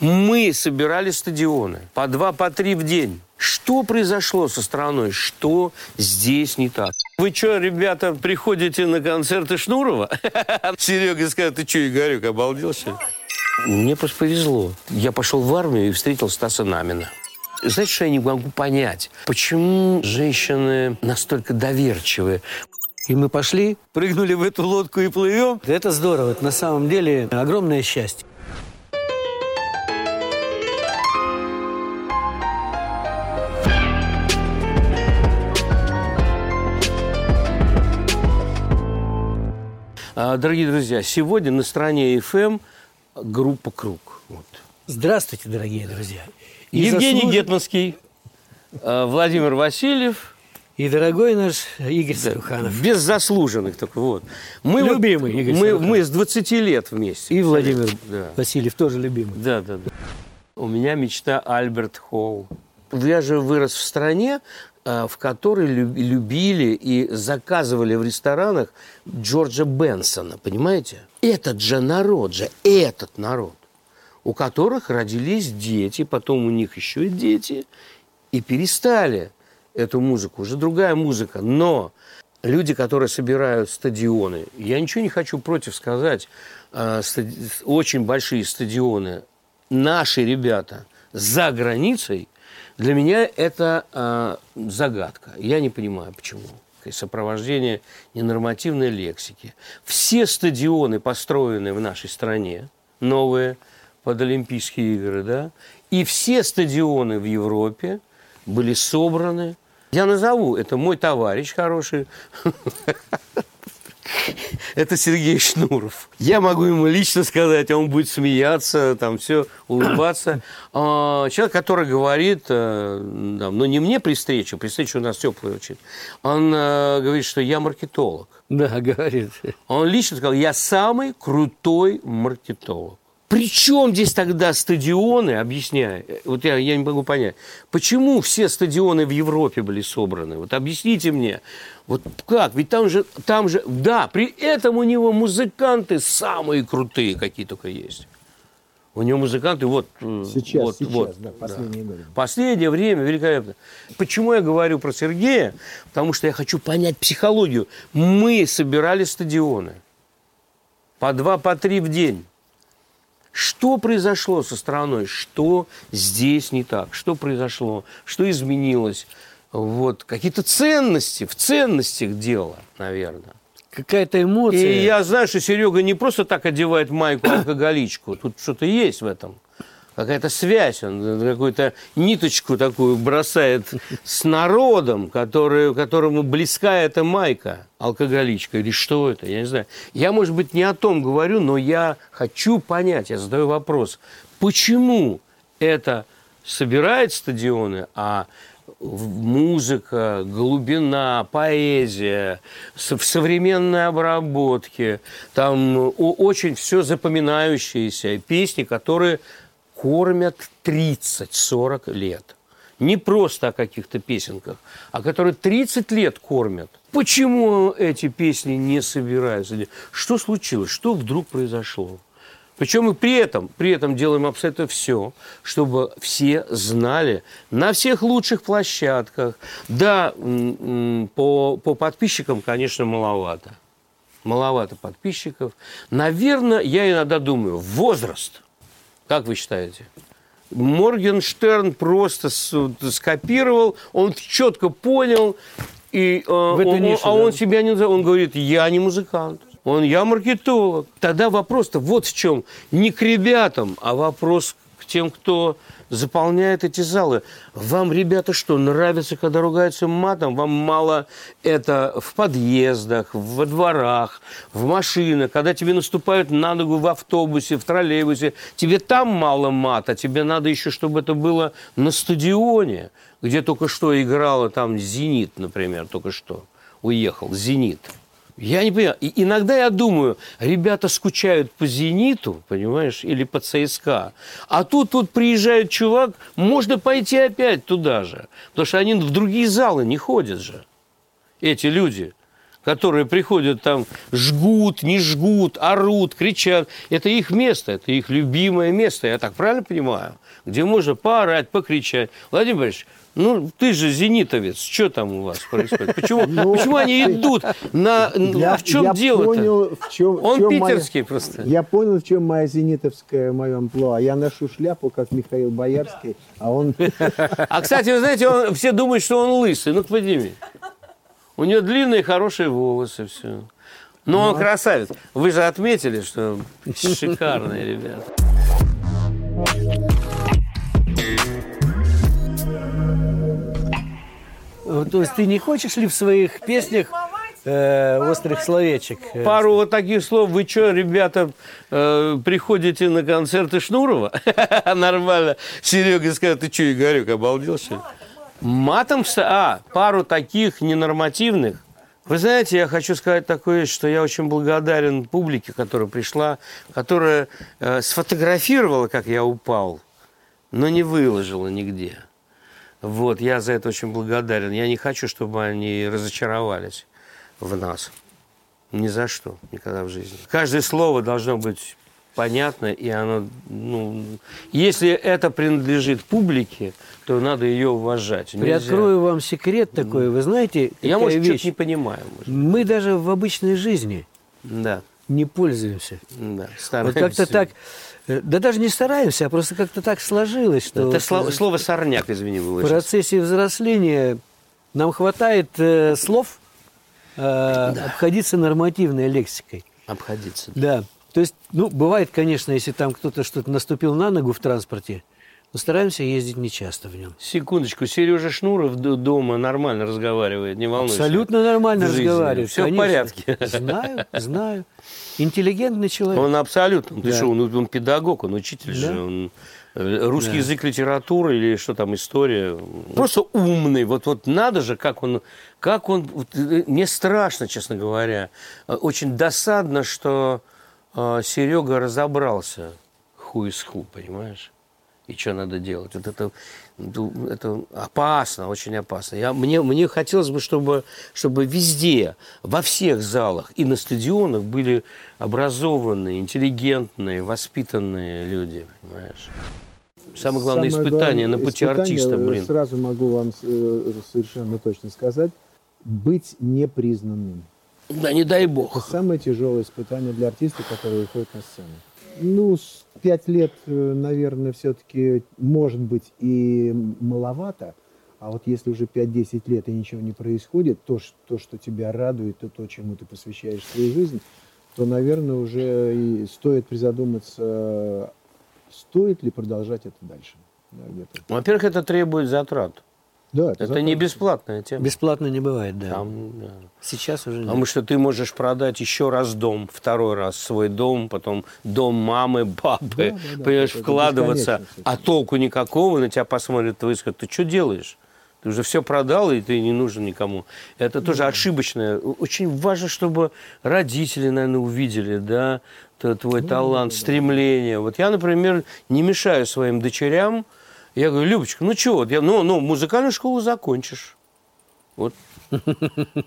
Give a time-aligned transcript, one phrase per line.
[0.00, 3.20] Мы собирали стадионы по два, по три в день.
[3.36, 5.12] Что произошло со страной?
[5.12, 6.92] Что здесь не так?
[7.18, 10.10] Вы что, ребята, приходите на концерты Шнурова?
[10.78, 12.98] Серега сказал, ты что, Игорек, обалдел что
[13.66, 14.72] Мне просто повезло.
[14.88, 17.10] Я пошел в армию и встретил Стаса Намина.
[17.62, 19.10] Знаете, что я не могу понять?
[19.26, 22.40] Почему женщины настолько доверчивы?
[23.08, 25.60] И мы пошли, прыгнули в эту лодку и плывем.
[25.66, 26.30] Это здорово.
[26.30, 28.26] Это на самом деле огромное счастье.
[40.20, 42.60] Дорогие друзья, сегодня на стороне FM
[43.14, 44.22] группа «Круг».
[44.28, 44.44] Вот.
[44.86, 46.20] Здравствуйте, дорогие друзья.
[46.72, 47.34] И Евгений заслуж...
[47.34, 47.96] Гетманский,
[48.82, 50.36] а, Владимир Васильев.
[50.76, 52.82] И дорогой наш Игорь да, Саруханов.
[52.82, 54.22] Без заслуженных только вот.
[54.62, 57.34] Мы любимый вот, Игорь мы, мы с 20 лет вместе.
[57.34, 58.30] И Владимир да.
[58.36, 59.34] Васильев тоже любимый.
[59.36, 59.90] Да, да, да.
[60.54, 62.46] У меня мечта Альберт Холл.
[62.92, 64.40] Я же вырос в стране, а,
[64.84, 68.72] в которой любили и заказывали в ресторанах
[69.06, 71.02] Джорджа Бенсона, понимаете?
[71.20, 73.54] Этот же народ же, этот народ,
[74.24, 77.66] у которых родились дети, потом у них еще и дети,
[78.32, 79.32] и перестали
[79.74, 81.42] эту музыку, уже другая музыка.
[81.42, 81.92] Но
[82.42, 86.26] люди, которые собирают стадионы, я ничего не хочу против сказать,
[86.72, 87.02] а,
[87.64, 89.24] очень большие стадионы,
[89.68, 92.28] наши ребята за границей–
[92.78, 95.32] для меня это э, загадка.
[95.36, 96.42] Я не понимаю, почему.
[96.90, 97.82] Сопровождение
[98.14, 99.54] ненормативной лексики.
[99.84, 102.68] Все стадионы, построенные в нашей стране,
[103.00, 103.58] новые,
[104.02, 105.50] под Олимпийские игры, да,
[105.90, 108.00] и все стадионы в Европе
[108.46, 109.56] были собраны.
[109.92, 112.06] Я назову, это мой товарищ хороший,
[114.74, 116.08] это Сергей Шнуров.
[116.18, 120.40] Я могу ему лично сказать, а он будет смеяться, там все, улыбаться.
[120.72, 125.54] А, человек, который говорит, э, ну не мне при встрече, при встрече у нас теплый
[125.54, 125.76] очень,
[126.22, 128.28] он э, говорит, что я маркетолог.
[128.48, 129.32] Да, говорит.
[129.66, 132.99] Он лично сказал, я самый крутой маркетолог.
[133.30, 137.36] Причем здесь тогда стадионы, объясняю, вот я, я не могу понять,
[137.70, 140.36] почему все стадионы в Европе были собраны?
[140.36, 141.40] Вот объясните мне,
[141.86, 142.56] вот как?
[142.56, 147.68] Ведь там же, там же, да, при этом у него музыканты самые крутые, какие только
[147.68, 148.08] есть.
[148.96, 149.86] У него музыканты вот...
[150.00, 151.92] Э, сейчас, вот, сейчас, вот, да, последнее да.
[151.92, 152.06] время.
[152.12, 153.54] Последнее время великолепно.
[153.96, 155.54] Почему я говорю про Сергея?
[155.92, 157.68] Потому что я хочу понять психологию.
[157.92, 159.74] Мы собирали стадионы.
[160.98, 162.24] По два, по три в день.
[163.32, 165.06] Что произошло со страной?
[165.06, 166.94] Что здесь не так?
[166.94, 167.84] Что произошло?
[168.04, 169.06] Что изменилось?
[169.52, 173.34] Вот какие-то ценности, в ценностях дело, наверное.
[173.70, 174.72] Какая-то эмоция.
[174.72, 178.16] И я знаю, что Серега не просто так одевает майку алкоголичку.
[178.16, 179.36] Тут что-то есть в этом
[179.94, 183.66] какая-то связь, он какую-то ниточку такую бросает
[184.04, 189.66] с народом, который, которому близка эта майка, алкоголичка, или что это, я не знаю.
[189.92, 193.98] Я, может быть, не о том говорю, но я хочу понять, я задаю вопрос,
[194.38, 195.20] почему
[195.58, 196.06] это
[196.44, 198.26] собирает стадионы, а
[198.80, 202.40] музыка, глубина, поэзия,
[202.74, 205.00] в современной обработке,
[205.34, 209.20] там очень все запоминающиеся песни, которые
[209.80, 212.36] кормят 30-40 лет.
[212.78, 214.56] Не просто о каких-то песенках,
[214.92, 216.70] а которые 30 лет кормят.
[216.92, 219.56] Почему эти песни не собираются?
[219.90, 220.70] Что случилось?
[220.70, 221.98] Что вдруг произошло?
[222.58, 228.42] Причем мы при этом, при этом делаем абсолютно все, чтобы все знали на всех лучших
[228.42, 229.38] площадках.
[229.68, 230.12] Да,
[231.14, 233.54] по, по подписчикам, конечно, маловато.
[234.24, 235.52] Маловато подписчиков.
[235.90, 238.42] Наверное, я иногда думаю, возраст–
[239.10, 239.88] как вы считаете?
[240.52, 245.34] Моргенштерн просто скопировал, он четко понял,
[245.90, 247.14] и, э, он, нише, а да?
[247.14, 249.40] он себя не он говорит, я не музыкант.
[249.64, 250.86] Он, я маркетолог.
[251.00, 252.44] Тогда вопрос-то вот в чем.
[252.70, 254.54] Не к ребятам, а вопрос
[254.90, 255.56] тем, кто
[255.88, 257.22] заполняет эти залы.
[257.54, 260.34] Вам, ребята, что, нравится, когда ругаются матом?
[260.34, 261.06] Вам мало
[261.42, 264.20] это в подъездах, во дворах,
[264.52, 268.34] в машинах, когда тебе наступают на ногу в автобусе, в троллейбусе.
[268.56, 272.90] Тебе там мало мата, тебе надо еще, чтобы это было на стадионе,
[273.22, 276.44] где только что играла там «Зенит», например, только что
[276.82, 277.80] уехал «Зенит».
[278.40, 278.96] Я не понимаю.
[279.02, 284.14] И иногда я думаю, ребята скучают по «Зениту», понимаешь, или по ЦСКА.
[284.48, 288.28] А тут тут приезжает чувак, можно пойти опять туда же.
[288.50, 290.64] Потому что они в другие залы не ходят же.
[291.42, 292.14] Эти люди,
[292.64, 296.66] которые приходят там, жгут, не жгут, орут, кричат.
[296.88, 300.14] Это их место, это их любимое место, я так правильно понимаю?
[300.46, 302.08] Где можно поорать, покричать.
[302.30, 305.94] Владимир Борисович, ну, ты же зенитовец, что там у вас происходит?
[305.96, 308.12] Почему, Ну, почему они идут на...
[308.16, 309.74] Я- в чем я дело-то?
[309.76, 311.42] в чем, в Он чем моя- питерский просто.
[311.42, 313.98] Я понял, в чем моя зенитовская мое амплуа.
[314.00, 316.74] Я ношу шляпу, как Михаил Боярский, а он...
[317.48, 319.72] А, кстати, вы знаете, он- все думают, что он лысый.
[319.72, 320.32] Ну, подними.
[321.36, 323.42] У него длинные, хорошие волосы, все.
[324.06, 324.88] Но он красавец.
[325.14, 326.38] Вы же отметили, что
[326.74, 328.04] шикарные ребята.
[334.90, 336.88] То есть ты не хочешь ли в своих песнях
[337.44, 338.98] э, острых словечек?
[339.14, 340.30] э, Пару вот таких слов.
[340.30, 341.30] Вы что, ребята,
[341.70, 344.12] э, приходите на концерты Шнурова?
[344.74, 345.36] Нормально.
[345.62, 347.80] Серега сказал, ты что, Игорек, обалдел, что ли?
[348.40, 349.04] Матом?
[349.18, 351.56] А, пару таких ненормативных.
[352.04, 356.38] Вы знаете, я хочу сказать такое, что я очень благодарен публике, которая пришла,
[356.72, 357.28] которая
[357.60, 359.80] э, сфотографировала, как я упал,
[360.50, 361.98] но не выложила нигде.
[362.82, 364.52] Вот, я за это очень благодарен.
[364.52, 366.86] Я не хочу, чтобы они разочаровались
[367.38, 367.92] в нас.
[368.72, 370.16] Ни за что, никогда в жизни.
[370.28, 371.76] Каждое слово должно быть
[372.14, 374.04] понятно, и оно, ну,
[374.52, 376.72] если это принадлежит публике,
[377.06, 378.34] то надо ее уважать.
[378.34, 378.46] Нельзя.
[378.46, 380.10] Приоткрою вам секрет такой.
[380.10, 381.44] Вы знаете, Я, может, вещь?
[381.44, 382.02] не понимаю.
[382.16, 382.28] Может.
[382.28, 384.06] Мы даже в обычной жизни
[384.42, 385.98] Да, не пользуемся.
[386.10, 387.00] да, Вот стараемся.
[387.00, 387.50] как-то так,
[388.06, 391.32] э, да даже не стараемся, а просто как-то так сложилось, что Это вот, слово, э,
[391.32, 392.60] слово сорняк, извини, в было.
[392.60, 392.70] сейчас.
[392.70, 394.18] процессе взросления
[394.72, 396.38] нам хватает э, слов
[397.16, 399.64] э, обходиться нормативной лексикой.
[399.86, 400.52] Обходиться.
[400.54, 400.84] Да.
[401.12, 405.02] То есть, ну, бывает, конечно, если там кто-то что-то наступил на ногу в транспорте,
[405.52, 407.14] но стараемся ездить нечасто в нем.
[407.18, 410.94] Секундочку, Сережа Шнуров дома нормально разговаривает, не волнуйся.
[411.04, 412.06] Абсолютно нормально В жизни.
[412.06, 412.50] разговаривает.
[412.50, 412.82] Всё в конечно.
[412.84, 413.38] порядке.
[413.46, 414.64] Знаю, знаю.
[415.18, 416.22] Интеллигентный человек.
[416.22, 417.00] Он абсолютно.
[417.02, 417.16] Ты Да.
[417.16, 418.92] что, он, он педагог, он учитель Да.
[418.92, 419.02] же.
[419.02, 419.30] Он,
[419.74, 420.36] э, русский Да.
[420.38, 422.56] язык, литература или что там, история.
[422.94, 423.84] Просто умный.
[423.84, 425.20] Вот, вот надо же, как он...
[425.58, 428.30] Как он э, мне страшно, честно говоря.
[428.68, 430.42] Э, Очень досадно, что
[430.94, 432.72] э, Серега разобрался
[433.16, 434.52] ху из ху, понимаешь?
[435.10, 435.94] И что надо делать?
[435.94, 436.30] Вот это,
[436.78, 439.16] ну, это опасно, очень опасно.
[439.16, 440.84] Я, мне, мне хотелось бы, чтобы,
[441.14, 442.14] чтобы везде,
[442.44, 444.84] во всех залах и на стадионах были
[445.18, 449.28] образованные, интеллигентные, воспитанные люди, понимаешь?
[450.14, 452.44] Самое главное Самое испытание главное на пути испытание, артиста, э, блин.
[452.44, 455.30] Сразу могу вам э, совершенно точно сказать,
[455.84, 457.42] быть непризнанным.
[457.88, 458.86] Да не дай Это бог.
[458.88, 461.68] самое тяжелое испытание для артиста, который выходит на сцену.
[462.20, 462.56] Ну,
[463.00, 467.74] пять лет, э, наверное, все-таки может быть и маловато,
[468.18, 472.38] а вот если уже 5-10 лет и ничего не происходит, то, то, что тебя радует,
[472.38, 474.20] то, то, чему ты посвящаешь свою жизнь,
[474.76, 478.12] то, наверное, уже и стоит призадуматься,
[478.70, 480.36] стоит ли продолжать это дальше.
[481.28, 482.84] Во-первых, это требует затрат.
[483.32, 483.82] Да, Это затраты.
[483.82, 484.84] не бесплатная тема.
[484.84, 485.90] Бесплатно не бывает, да.
[485.90, 486.48] Там, да.
[486.80, 487.46] Сейчас уже нет.
[487.46, 492.44] Потому что ты можешь продать еще раз дом, второй раз свой дом, потом дом мамы,
[492.46, 497.18] папы, Да, да, да, понимаешь, это вкладываться, а толку никакого, на тебя посмотрят твои скажут,
[497.18, 497.96] ты что делаешь?
[498.42, 500.46] Ты уже все продал, и ты не нужен никому.
[500.78, 501.98] Это тоже ошибочное.
[501.98, 505.60] Очень важно, чтобы родители, наверное, увидели, да,
[505.98, 507.78] твой талант, стремление.
[507.78, 510.46] Вот я, например, не мешаю своим дочерям.
[510.94, 514.16] Я говорю, Любочка, ну чего, я, ну, ну, музыкальную школу закончишь.
[514.96, 515.14] Вот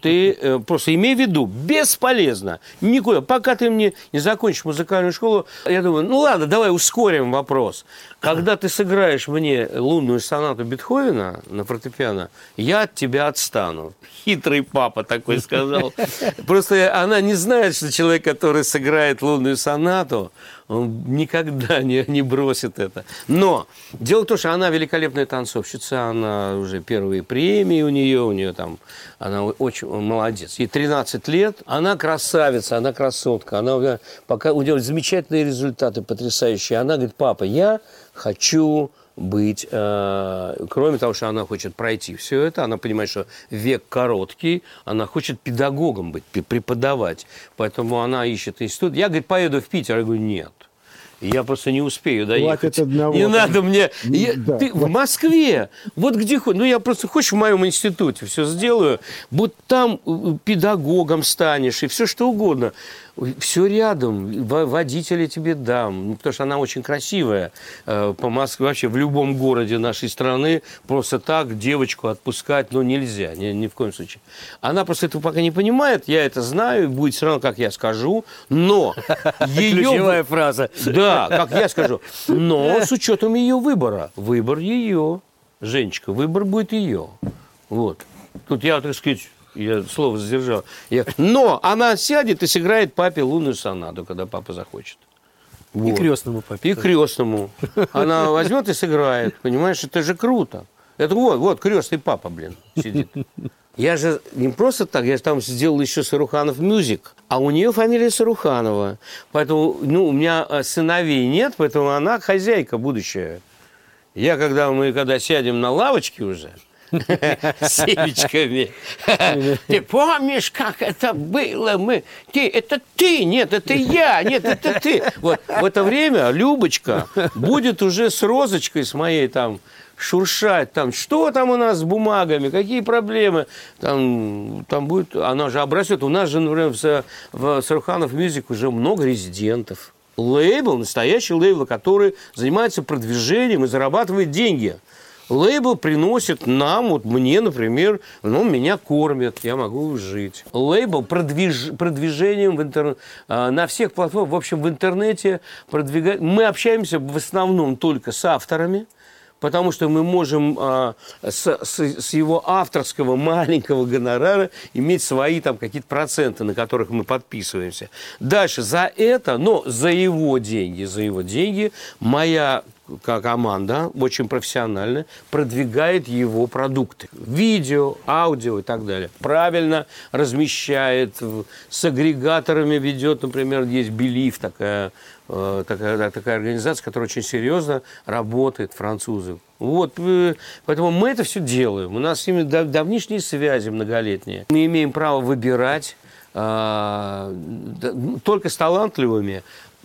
[0.01, 2.59] ты э, просто имей в виду, бесполезно.
[2.81, 3.21] Никуда.
[3.21, 7.85] Пока ты мне не закончишь музыкальную школу, я думаю, ну ладно, давай ускорим вопрос.
[8.19, 13.93] Когда ты сыграешь мне лунную сонату Бетховена на фортепиано, я от тебя отстану.
[14.25, 15.93] Хитрый папа такой сказал.
[16.47, 20.31] Просто она не знает, что человек, который сыграет лунную сонату,
[20.67, 23.05] он никогда не, не бросит это.
[23.27, 28.31] Но дело в том, что она великолепная танцовщица, она уже первые премии у нее, у
[28.31, 28.79] нее там,
[29.19, 30.59] она очень молодец.
[30.59, 36.79] Ей 13 лет, она красавица, она красотка, она пока у нее замечательные результаты, потрясающие.
[36.79, 37.79] Она говорит, папа, я
[38.13, 43.83] хочу быть, э, кроме того, что она хочет пройти все это, она понимает, что век
[43.89, 47.27] короткий, она хочет педагогом быть, преподавать.
[47.57, 48.95] Поэтому она ищет институт.
[48.95, 49.97] Я, говорит, поеду в Питер.
[49.97, 50.51] Я говорю, нет.
[51.21, 52.59] Я просто не успею доехать.
[52.59, 53.13] Хватит одного.
[53.15, 53.91] Не надо мне.
[54.03, 54.89] Я- Да, ты в.
[54.89, 55.69] Москве.
[55.95, 56.57] Вот где хоть.
[56.57, 58.99] Ну, я просто хочешь в моем институте все сделаю.
[59.31, 62.73] Вот там э, педагогом станешь и все что угодно.
[63.39, 67.51] Все рядом, Во- водителя тебе дам, ну, потому что она очень красивая.
[67.85, 73.35] Э, По Москве, вообще в любом городе нашей страны просто так девочку отпускать, ну, нельзя,
[73.35, 74.19] ни, ни в коем случае.
[74.61, 78.25] Она просто этого пока не понимает, я это знаю, будет все равно, как я скажу,
[78.49, 78.95] но
[79.47, 79.71] ее...
[79.83, 80.69] Ключевая фраза.
[80.85, 82.01] Да, как я скажу.
[82.27, 84.11] Но с учетом ее выбора.
[84.15, 85.21] Выбор ее.
[85.61, 87.09] Женечка, выбор будет ее.
[87.69, 88.05] Вот.
[88.47, 90.63] Тут я, так сказать, я слово сдержал.
[90.89, 91.05] Я...
[91.17, 94.97] Но она сядет и сыграет папе лунную сонаду, когда папа захочет.
[95.73, 95.97] И Вот.
[95.97, 96.71] крестному папе.
[96.71, 97.49] И крестному.
[97.91, 99.35] Она возьмет и сыграет.
[99.41, 100.65] Понимаешь, это же круто.
[100.97, 103.09] Это вот, вот, крестный папа, блин, сидит.
[103.75, 107.71] Я же не просто так, я же там сделал еще Саруханов мюзик, а у нее
[107.71, 108.99] фамилия Саруханова.
[109.31, 113.41] Поэтому, ну, у меня э, сыновей нет, поэтому она хозяйка будущая.
[114.13, 116.51] Я, когда мы, когда сядем на лавочке уже,
[117.61, 118.71] семечками.
[119.67, 121.77] Ты помнишь, как это было?
[121.77, 125.03] Мы, ты, это ты, нет, это я, нет, это ты.
[125.21, 129.59] Вот в это время Любочка будет уже с розочкой, с моей там
[129.97, 133.47] шуршать, там, что там у нас с бумагами, какие проблемы,
[133.79, 138.69] там, там будет, она же обрастет, у нас же, например, в, в Саруханов Мюзик уже
[138.69, 139.93] много резидентов.
[140.15, 144.77] Лейбл, настоящий лейбл, который занимается продвижением и зарабатывает деньги.
[145.29, 150.45] Лейбл приносит нам, вот мне, например, ну, меня кормят, я могу жить.
[150.53, 152.97] Лейбл продвиж- продвижением в интер...
[153.27, 155.39] а, на всех платформах, в общем, в интернете
[155.69, 156.19] продвигать.
[156.19, 158.85] Мы общаемся в основном только с авторами,
[159.39, 165.57] потому что мы можем а, с, с- с его авторского маленького гонорара иметь свои там
[165.57, 167.89] какие-то проценты, на которых мы подписываемся.
[168.19, 172.63] Дальше за это, но за его деньги, за его деньги моя
[173.01, 177.07] команда, очень профессиональная, продвигает его продукты.
[177.13, 179.09] Видео, аудио и так далее.
[179.19, 181.15] Правильно размещает,
[181.69, 184.91] с агрегаторами ведет, например, есть Белив, такая,
[185.29, 189.37] э, такая, такая организация, которая очень серьезно работает, французы.
[189.59, 190.35] Вот, э,
[190.65, 191.95] поэтому мы это все делаем.
[191.95, 194.45] У нас с ними дав- давнишние связи многолетние.
[194.49, 195.95] Мы имеем право выбирать
[196.35, 197.31] а,
[198.23, 199.43] только с талантливыми,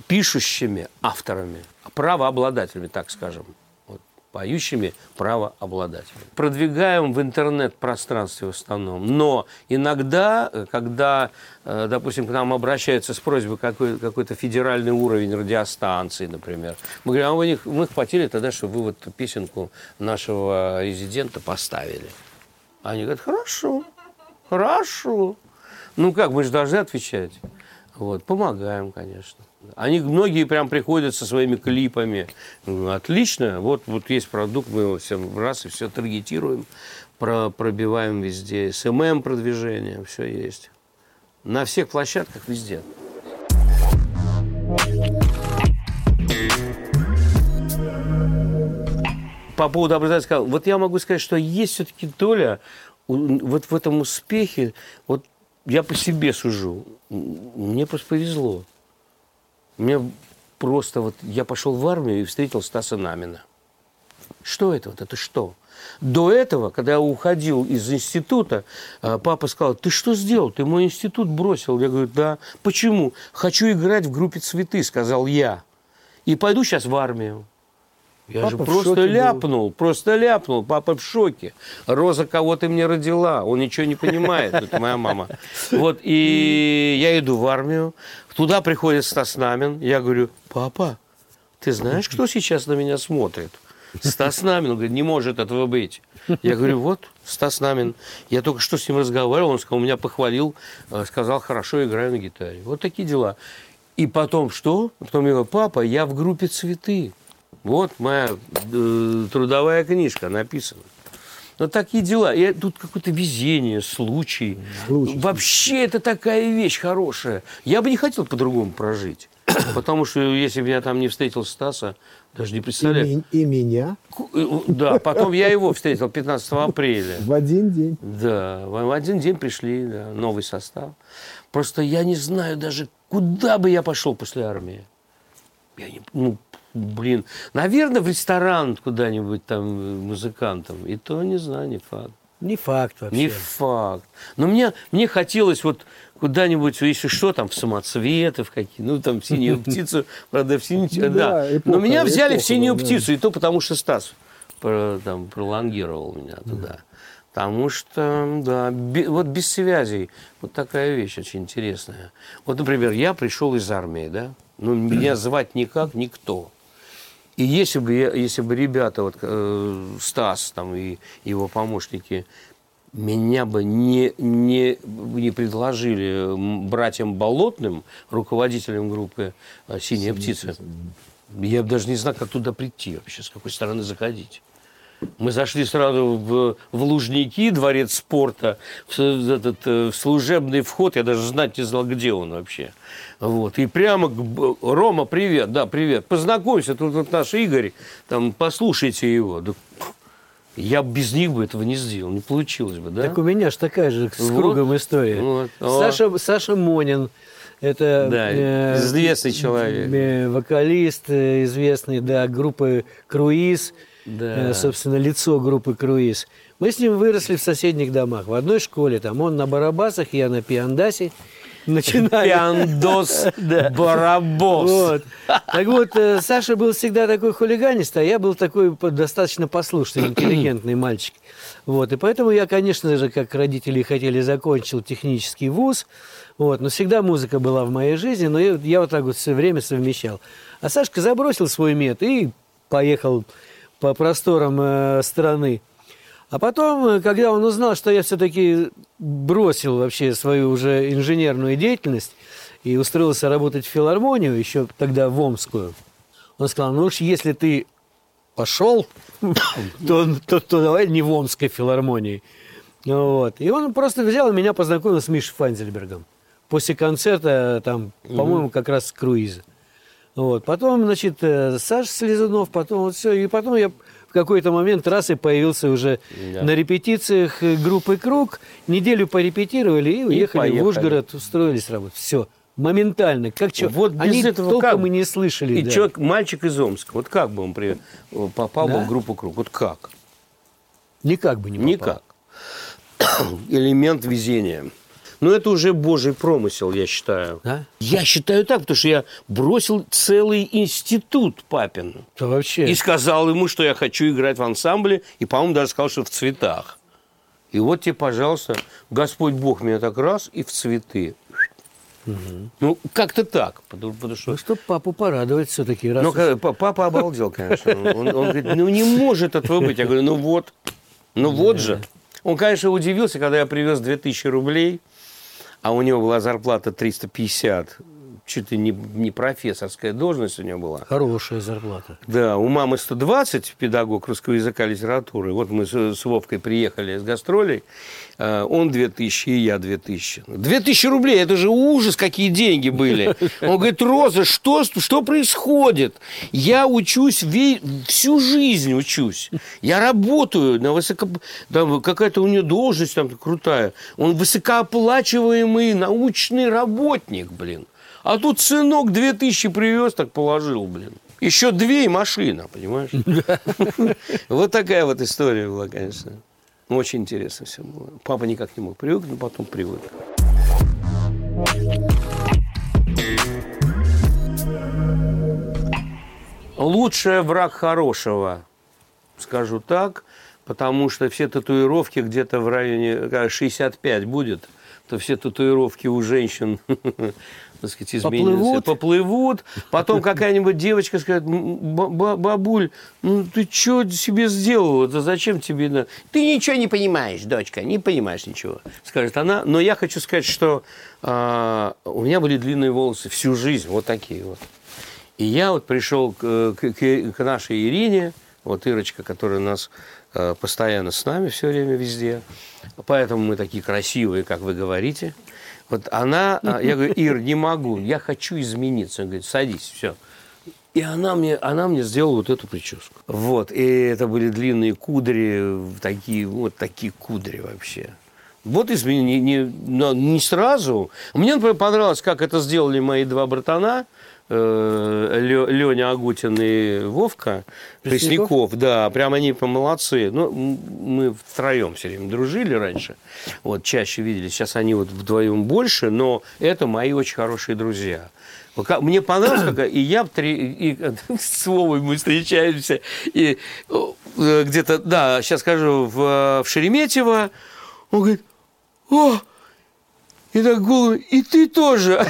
[0.09, 1.63] пишущими авторами,
[1.95, 3.45] правообладателями, так скажем.
[3.87, 4.01] Вот,
[4.33, 6.25] поющими правообладателями.
[6.35, 9.07] Продвигаем в интернет-пространстве в основном.
[9.07, 11.31] Но иногда, э, когда,
[11.65, 16.75] э, допустим, к нам обращаются с просьбой какой, какой-то федеральный уровень радиостанции, например,
[17.05, 22.09] мы говорим, а вы не, мы хотели тогда, чтобы вы вот песенку нашего резидента поставили.
[22.83, 23.85] Они говорят, хорошо,
[24.49, 25.37] хорошо.
[25.97, 27.33] Ну как, мы же должны отвечать.
[27.95, 29.45] Вот, помогаем, конечно.
[29.75, 32.29] Они многие прям приходят со своими клипами.
[32.67, 36.65] Ну, Отлично, вот, вот есть продукт, мы его всем раз и все таргетируем,
[37.19, 38.73] про, пробиваем везде.
[38.73, 40.71] SMM продвижение, все есть.
[41.43, 42.81] На всех площадках везде.
[49.57, 52.61] По поводу образования сказал, вот я могу сказать, что есть все-таки доля
[53.09, 54.73] вот в этом успехе,
[55.09, 55.25] вот
[55.67, 56.85] я по себе сужу.
[57.11, 58.65] Мне просто повезло.
[59.79, 60.11] Мне
[60.59, 63.43] просто вот я пошел в армию и встретил Стаса Намина.
[64.43, 65.01] Что это вот?
[65.01, 65.55] Это что?
[66.01, 68.65] До этого, когда я уходил из института,
[69.03, 70.51] э, папа сказал, ты что сделал?
[70.51, 71.79] Ты мой институт бросил.
[71.79, 72.39] Я говорю, да.
[72.63, 73.13] Почему?
[73.33, 75.63] Хочу играть в группе «Цветы», сказал я.
[76.25, 77.45] И пойду сейчас в армию.
[78.29, 79.09] Я Папа же просто шоке был.
[79.09, 80.63] ляпнул, просто ляпнул.
[80.63, 81.55] Папа в шоке.
[81.87, 83.43] Роза, кого ты мне родила?
[83.43, 84.53] Он ничего не понимает.
[84.53, 85.29] Это моя мама.
[85.71, 87.95] Вот, и я иду в армию.
[88.37, 89.81] Туда приходит Стас Намин.
[89.81, 90.99] Я говорю, папа,
[91.59, 93.51] ты знаешь, кто сейчас на меня смотрит?
[94.03, 94.73] Стас Намин.
[94.73, 96.03] Он говорит, не может этого быть.
[96.43, 97.95] Я говорю, вот, Стас Намин.
[98.29, 100.55] Я только что с ним разговаривал, он сказал, меня похвалил,
[100.91, 102.61] э, сказал, хорошо играю на гитаре.
[102.63, 103.37] Вот такие дела.
[103.97, 104.93] И потом что?
[104.99, 107.13] Потом я говорю, папа, я в группе «Цветы».
[107.65, 108.31] Вот моя
[108.73, 110.83] э, трудовая книжка написана.
[111.59, 112.33] Вот такие дела.
[112.35, 114.59] И тут какое-то везение, случай.
[114.87, 115.19] Случай.
[115.19, 117.43] Вообще это такая вещь хорошая.
[117.65, 119.29] Я бы не хотел по-другому прожить.
[119.75, 121.97] Потому что если бы я там не встретил Стаса,
[122.35, 123.09] даже не И, представляю.
[123.09, 123.97] ми- и меня
[124.35, 127.17] э, Да, потом я его встретил 15 апреля.
[127.21, 127.99] в один день.
[128.03, 130.93] Да, в в один день пришли, да, новый состав.
[131.51, 134.85] Просто я не знаю даже, куда бы я пошел после армии.
[135.77, 136.37] Я не, ну,
[136.75, 140.87] блин, наверное, в ресторан куда-нибудь там э, музыкантом.
[140.87, 142.13] И то не знаю, не факт.
[142.41, 143.17] Не факт вообще.
[143.17, 144.05] Не факт.
[144.37, 145.85] Но мне, мне хотелось вот
[146.21, 150.65] куда-нибудь, если что, там, в самоцветы, в какие, ну, там, в синюю птицу, правда, в
[150.65, 151.47] синюю, Ну да.
[151.65, 154.13] Но меня взяли в синюю птицу, и то потому что Стас
[154.61, 156.81] там, пролонгировал меня туда.
[157.33, 160.11] Потому что, да, вот без связей,
[160.41, 162.11] вот такая вещь очень интересная.
[162.45, 166.51] Вот, например, я пришел из армии, да, ну, меня звать никак никто.
[167.39, 172.27] И если бы, я- если бы ребята, вот э, Стас там и его помощники,
[172.93, 179.35] меня бы не, не, не предложили братьям Болотным, руководителям группы
[179.69, 180.57] э, «Синяя птица»,
[181.41, 184.43] я бы даже не знал, как туда прийти вообще, с какой стороны заходить.
[185.19, 190.97] Мы зашли сразу в, в Лужники, дворец спорта, в, этот, э, в служебный вход.
[190.97, 192.73] Я даже знать не знал, где он вообще.
[193.21, 193.59] Вот.
[193.59, 194.15] И прямо к
[194.63, 196.07] Рома, привет, да, привет.
[196.07, 197.73] Познакомься, тут вот наш Игорь,
[198.09, 199.41] там, послушайте его.
[199.41, 199.53] Да,
[200.57, 203.03] я без них бы этого не сделал, не получилось бы, да?
[203.03, 204.37] Так у меня же такая же с Вот.
[204.41, 205.21] кругом история.
[205.21, 205.51] Вот.
[205.61, 205.79] О.
[205.79, 207.11] Саша, Саша Монин,
[207.61, 209.89] это Да, э, известный человек.
[209.93, 213.73] э, вокалист э, известный, да, группы Круиз,
[214.09, 214.51] Да.
[214.51, 216.27] э, собственно, лицо группы Круиз.
[216.59, 218.99] Мы с ним выросли в соседних домах, в одной школе.
[219.01, 221.13] Там он на барабасах, я на пиандасе.
[221.67, 222.29] Начинали.
[222.29, 223.27] Пиандос
[223.77, 224.71] Барабос.
[224.71, 225.05] Вот.
[225.27, 230.75] Так вот, э, Саша был всегда такой хулиганист, а я был такой достаточно послушный, интеллигентный
[230.75, 231.15] мальчик.
[231.67, 231.93] Вот.
[231.93, 235.87] И поэтому я, конечно же, как родители хотели, закончил технический вуз.
[236.39, 236.63] Вот.
[236.63, 239.61] Но всегда музыка была в моей жизни, но я, я вот так вот все время
[239.61, 240.21] совмещал.
[240.63, 242.31] А Сашка забросил свой мед и
[242.71, 243.25] поехал
[243.81, 245.63] по просторам э, страны.
[246.31, 252.15] А потом, э, когда он узнал, что я все-таки бросил вообще свою уже инженерную деятельность
[252.65, 255.75] и устроился работать в филармонию, еще тогда в Омскую,
[256.39, 257.67] он сказал, ну уж если ты
[258.35, 258.87] пошел,
[259.87, 262.23] то, то, то давай не в Омской филармонии.
[262.85, 263.37] Вот.
[263.41, 266.05] И он просто взял и меня познакомил с Мишей Файнзельбергом.
[266.49, 269.43] После концерта, там, по-моему, как раз круиза.
[270.19, 270.45] Вот.
[270.45, 273.13] Потом, значит, э, Саша Слезунов, потом вот все.
[273.13, 276.01] И потом я в какой-то момент раз и появился уже
[276.35, 276.43] Да.
[276.43, 278.41] на репетициях э, группы «Круг».
[278.67, 280.61] Неделю порепетировали и уехали поехали.
[280.61, 281.97] в Ужгород, устроились работать.
[281.97, 282.27] Все.
[282.57, 283.31] Моментально.
[283.31, 283.69] Как чё?
[283.69, 284.87] Вот без Они этого толком как?
[284.87, 285.55] и не слышали.
[285.61, 285.71] И да.
[285.71, 287.79] человек, мальчик из Омска, вот как бы он при-
[288.35, 288.81] попал бы Да?
[288.81, 289.37] в группу «Круг»?
[289.37, 289.91] Вот как?
[291.05, 292.03] Никак бы не попал.
[292.99, 293.29] Никак.
[293.49, 294.65] Элемент везения.
[295.21, 297.41] Но это уже божий промысел, я считаю.
[297.43, 297.65] Да?
[297.81, 302.05] Я считаю так, потому что я бросил целый институт папин.
[302.17, 302.67] То вообще...
[302.69, 306.11] И сказал ему, что я хочу играть в ансамбле, и, по-моему, даже сказал, что в
[306.11, 306.79] цветах.
[307.51, 308.57] И вот тебе, пожалуйста,
[308.91, 311.15] Господь Бог меня так раз и в цветы.
[312.61, 313.63] Ну, как-то так.
[313.69, 314.31] Потому, потому что...
[314.33, 315.91] Ну, чтобы папу порадовать все-таки.
[315.93, 317.73] Раз Ну, уж- папа обалдел, конечно.
[317.73, 319.79] Он, он говорит, ну не может этого быть.
[319.79, 320.53] Я говорю, ну вот,
[321.15, 321.83] ну вот же.
[322.23, 324.81] Он, конечно, удивился, когда я привез 2000 рублей,
[325.63, 327.79] а у него была зарплата 350.
[328.29, 330.85] Чуть ли не, не профессорская должность у него была.
[330.89, 331.97] Хорошая зарплата.
[332.07, 335.33] Да, у мамы 120 педагог русского языка и литературы.
[335.33, 337.63] Вот мы с, с Вовкой приехали с гастролей.
[338.19, 340.25] э, Он 2000 и я 2000.
[340.27, 343.17] 2000 рублей, это же ужас, какие деньги были.
[343.41, 345.97] Он говорит, Роза, что, что происходит?
[346.31, 349.31] Я учусь, ве- всю жизнь учусь.
[349.63, 351.09] Я работаю на высоко...
[351.51, 353.73] Там какая-то у него должность там крутая.
[353.97, 357.65] Он высокооплачиваемый научный работник, блин.
[358.09, 360.95] А тут сынок 2000 привез, так положил, блин.
[361.21, 362.89] Еще две и машина, понимаешь?
[364.31, 366.13] Вот такая вот история была, конечно.
[366.71, 367.91] Очень интересно все было.
[368.05, 369.83] Папа никак не мог привыкнуть, но потом привык.
[376.57, 378.43] Лучший враг хорошего,
[379.19, 380.05] скажу так,
[380.47, 384.49] потому что все татуировки где-то в районе когда 65 будет,
[384.89, 386.59] то все татуировки у женщин,
[387.61, 388.65] так сказать, изменятся.
[388.65, 388.65] Поплывут.
[388.65, 389.45] Поплывут.
[389.71, 392.71] Потом какая-нибудь девочка скажет, «М, ба- ба- бабуль,
[393.03, 394.87] ну ты что себе сделала?
[394.89, 395.69] Да зачем тебе?
[395.69, 399.45] на-?» Ты ничего не понимаешь, дочка, не понимаешь ничего, скажет она.
[399.45, 400.63] Но я хочу сказать, что
[401.03, 404.39] а, у меня были длинные волосы всю жизнь, вот такие вот.
[405.17, 408.13] И я вот пришел к, к- к- нашей Ирине,
[408.45, 409.69] вот Ирочка, которая у нас
[410.15, 412.23] э, постоянно с нами все время везде,
[412.87, 415.15] поэтому мы такие красивые, как вы говорите.
[415.69, 419.03] Вот она, а, я говорю, Ир, не могу, я хочу измениться.
[419.03, 419.97] Она говорит, садись, все.
[420.75, 423.01] И она мне, она мне сделала вот эту прическу.
[423.07, 427.91] Вот, и это были длинные кудри, такие, вот такие кудри вообще.
[428.45, 430.91] Вот изменение, не, но не сразу.
[431.13, 433.87] Мне, например, понравилось, как это сделали мои два братана,
[434.31, 437.45] Леня Агутин и Вовка
[437.83, 438.29] Пресняков?
[438.29, 440.11] Пресняков, да, прям они молодцы.
[440.11, 442.97] Ну, мы втроем все время дружили раньше,
[443.43, 444.35] вот, чаще виделись.
[444.35, 448.11] Сейчас они вот вдвоем больше, но это мои очень хорошие друзья.
[448.81, 450.79] Мне понравилось, как и я в три, и,
[451.19, 453.39] с Вовой мы встречаемся, и
[453.69, 457.31] э, где-то, да, сейчас скажу, в, в Шереметьево,
[457.91, 458.23] он говорит,
[458.91, 459.21] о,
[460.33, 462.07] и так голову, и ты тоже.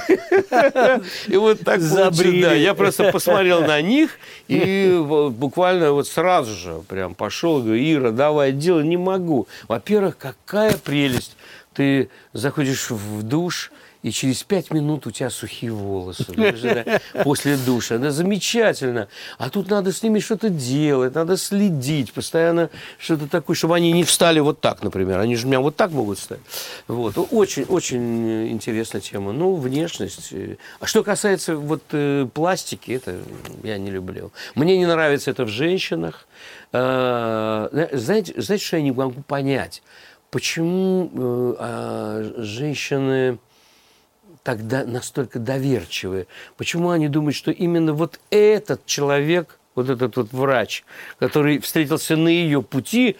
[1.28, 2.42] И вот так Забрили.
[2.42, 2.52] да.
[2.52, 4.10] Я просто посмотрел на них
[4.48, 5.00] и
[5.30, 9.46] буквально вот сразу же прям пошел, говорю, Ира, давай, делай, не могу.
[9.68, 11.36] Во-первых, какая прелесть.
[11.74, 13.70] Ты заходишь в душ,
[14.02, 17.96] и через пять минут у тебя сухие волосы да, после душа.
[17.96, 19.08] Это замечательно.
[19.38, 24.04] А тут надо с ними что-то делать, надо следить, постоянно что-то такое, чтобы они не
[24.04, 25.18] встали вот так, например.
[25.18, 26.40] Они же у меня вот так могут встать.
[26.86, 27.14] Вот.
[27.32, 29.32] Очень, очень интересная тема.
[29.32, 30.32] Ну, внешность.
[30.80, 33.18] А что касается вот э, пластики, это
[33.64, 34.30] я не люблю.
[34.54, 36.26] Мне не нравится это в женщинах.
[36.72, 39.82] Э, Знаете, знаете, что я не могу понять?
[40.30, 43.38] Почему э, а, женщины
[44.48, 46.26] тогда настолько доверчивые?
[46.56, 50.84] Почему они думают, что именно вот этот человек, вот этот вот врач,
[51.18, 53.16] который встретился на ее пути,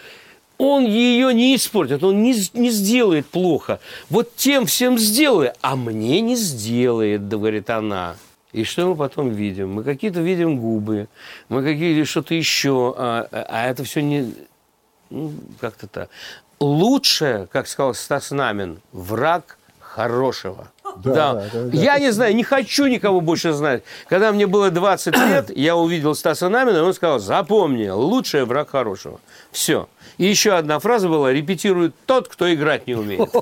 [0.57, 3.79] он ее не испортит, он не, не сделает плохо.
[4.09, 8.17] Вот тем всем сделает, а мне не сделает, говорит она.
[8.53, 9.75] И что мы потом видим?
[9.75, 11.09] Мы какие-то видим губы,
[11.51, 14.35] мы какие-то что-то еще, а, а это все не,
[15.11, 16.09] ну, как-то так.
[16.59, 19.59] Лучшее, как сказал Стас Намин, враг
[19.99, 20.71] хорошего.
[20.97, 21.79] Да, да, да, да.
[21.79, 23.83] Я не знаю, не хочу никого больше знать.
[24.09, 28.71] Когда мне было 20 лет, я увидел Стаса Намина, и он сказал, запомни, лучшее враг
[28.71, 29.21] хорошего.
[29.51, 29.89] Все.
[30.19, 33.29] И еще одна фраза была, репетирует тот, кто играть не умеет.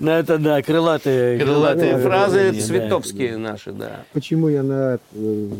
[0.00, 1.40] Ну, это да, крылатые.
[1.40, 4.04] Крылатые фразы цветовские наши, да.
[4.12, 5.50] Почему я на э,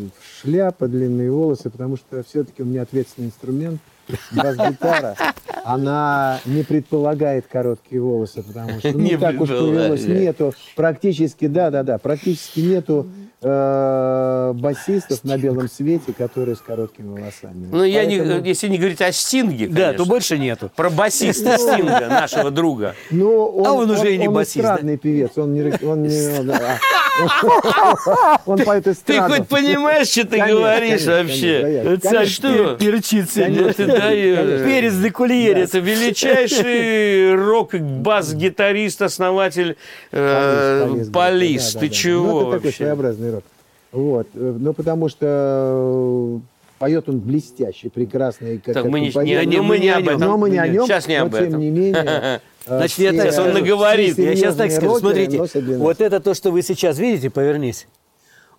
[0.40, 1.70] шляпа, длинные волосы?
[1.70, 3.80] Потому что все-таки у меня ответственный инструмент.
[4.32, 5.16] Бас-гитара,
[5.64, 11.70] она не предполагает короткие волосы, потому что ну, Не так уж повелось, нету практически, да,
[11.70, 13.08] да, да, практически нету
[13.42, 17.68] э, басистов на белом свете, которые с короткими волосами.
[17.70, 18.16] Ну, я не,
[18.48, 20.04] если не говорить о Стинге, Да, конечно.
[20.04, 20.70] то больше нету.
[20.74, 22.94] Про басиста Стинга, нашего друга.
[23.10, 26.38] Ну, он, А он уже и не он басист, эстрадный певец, он не, он не,
[26.38, 26.78] он, а,
[28.46, 31.98] он поет Ты хоть понимаешь, что ты говоришь вообще?
[32.02, 32.26] конечно.
[32.26, 32.48] что?
[32.48, 34.64] Ну даешь.
[34.64, 35.68] Перец де кулиерец.
[35.70, 39.76] Это величайший рок-бас-гитарист, основатель
[40.12, 41.94] э, Полис, да, да, Ты да.
[41.94, 42.72] чего Ну, вообще?
[42.72, 43.27] своеобразный.
[43.92, 44.26] Вот.
[44.34, 46.38] э, Ну, потому что э,
[46.78, 48.46] поет он блестяще, прекрасно.
[48.46, 50.20] и как Так мы не, не- ну, мы не об этом.
[50.20, 50.86] Но мы не о нем.
[50.86, 51.60] Сейчас не об но, тем этом.
[51.60, 51.94] не менее.
[52.66, 54.18] э, Значит, я так Сейчас он наговорит.
[54.18, 54.98] Я сейчас так скажу.
[54.98, 55.42] Смотрите,
[55.78, 57.86] вот это то, что вы сейчас видите, повернись.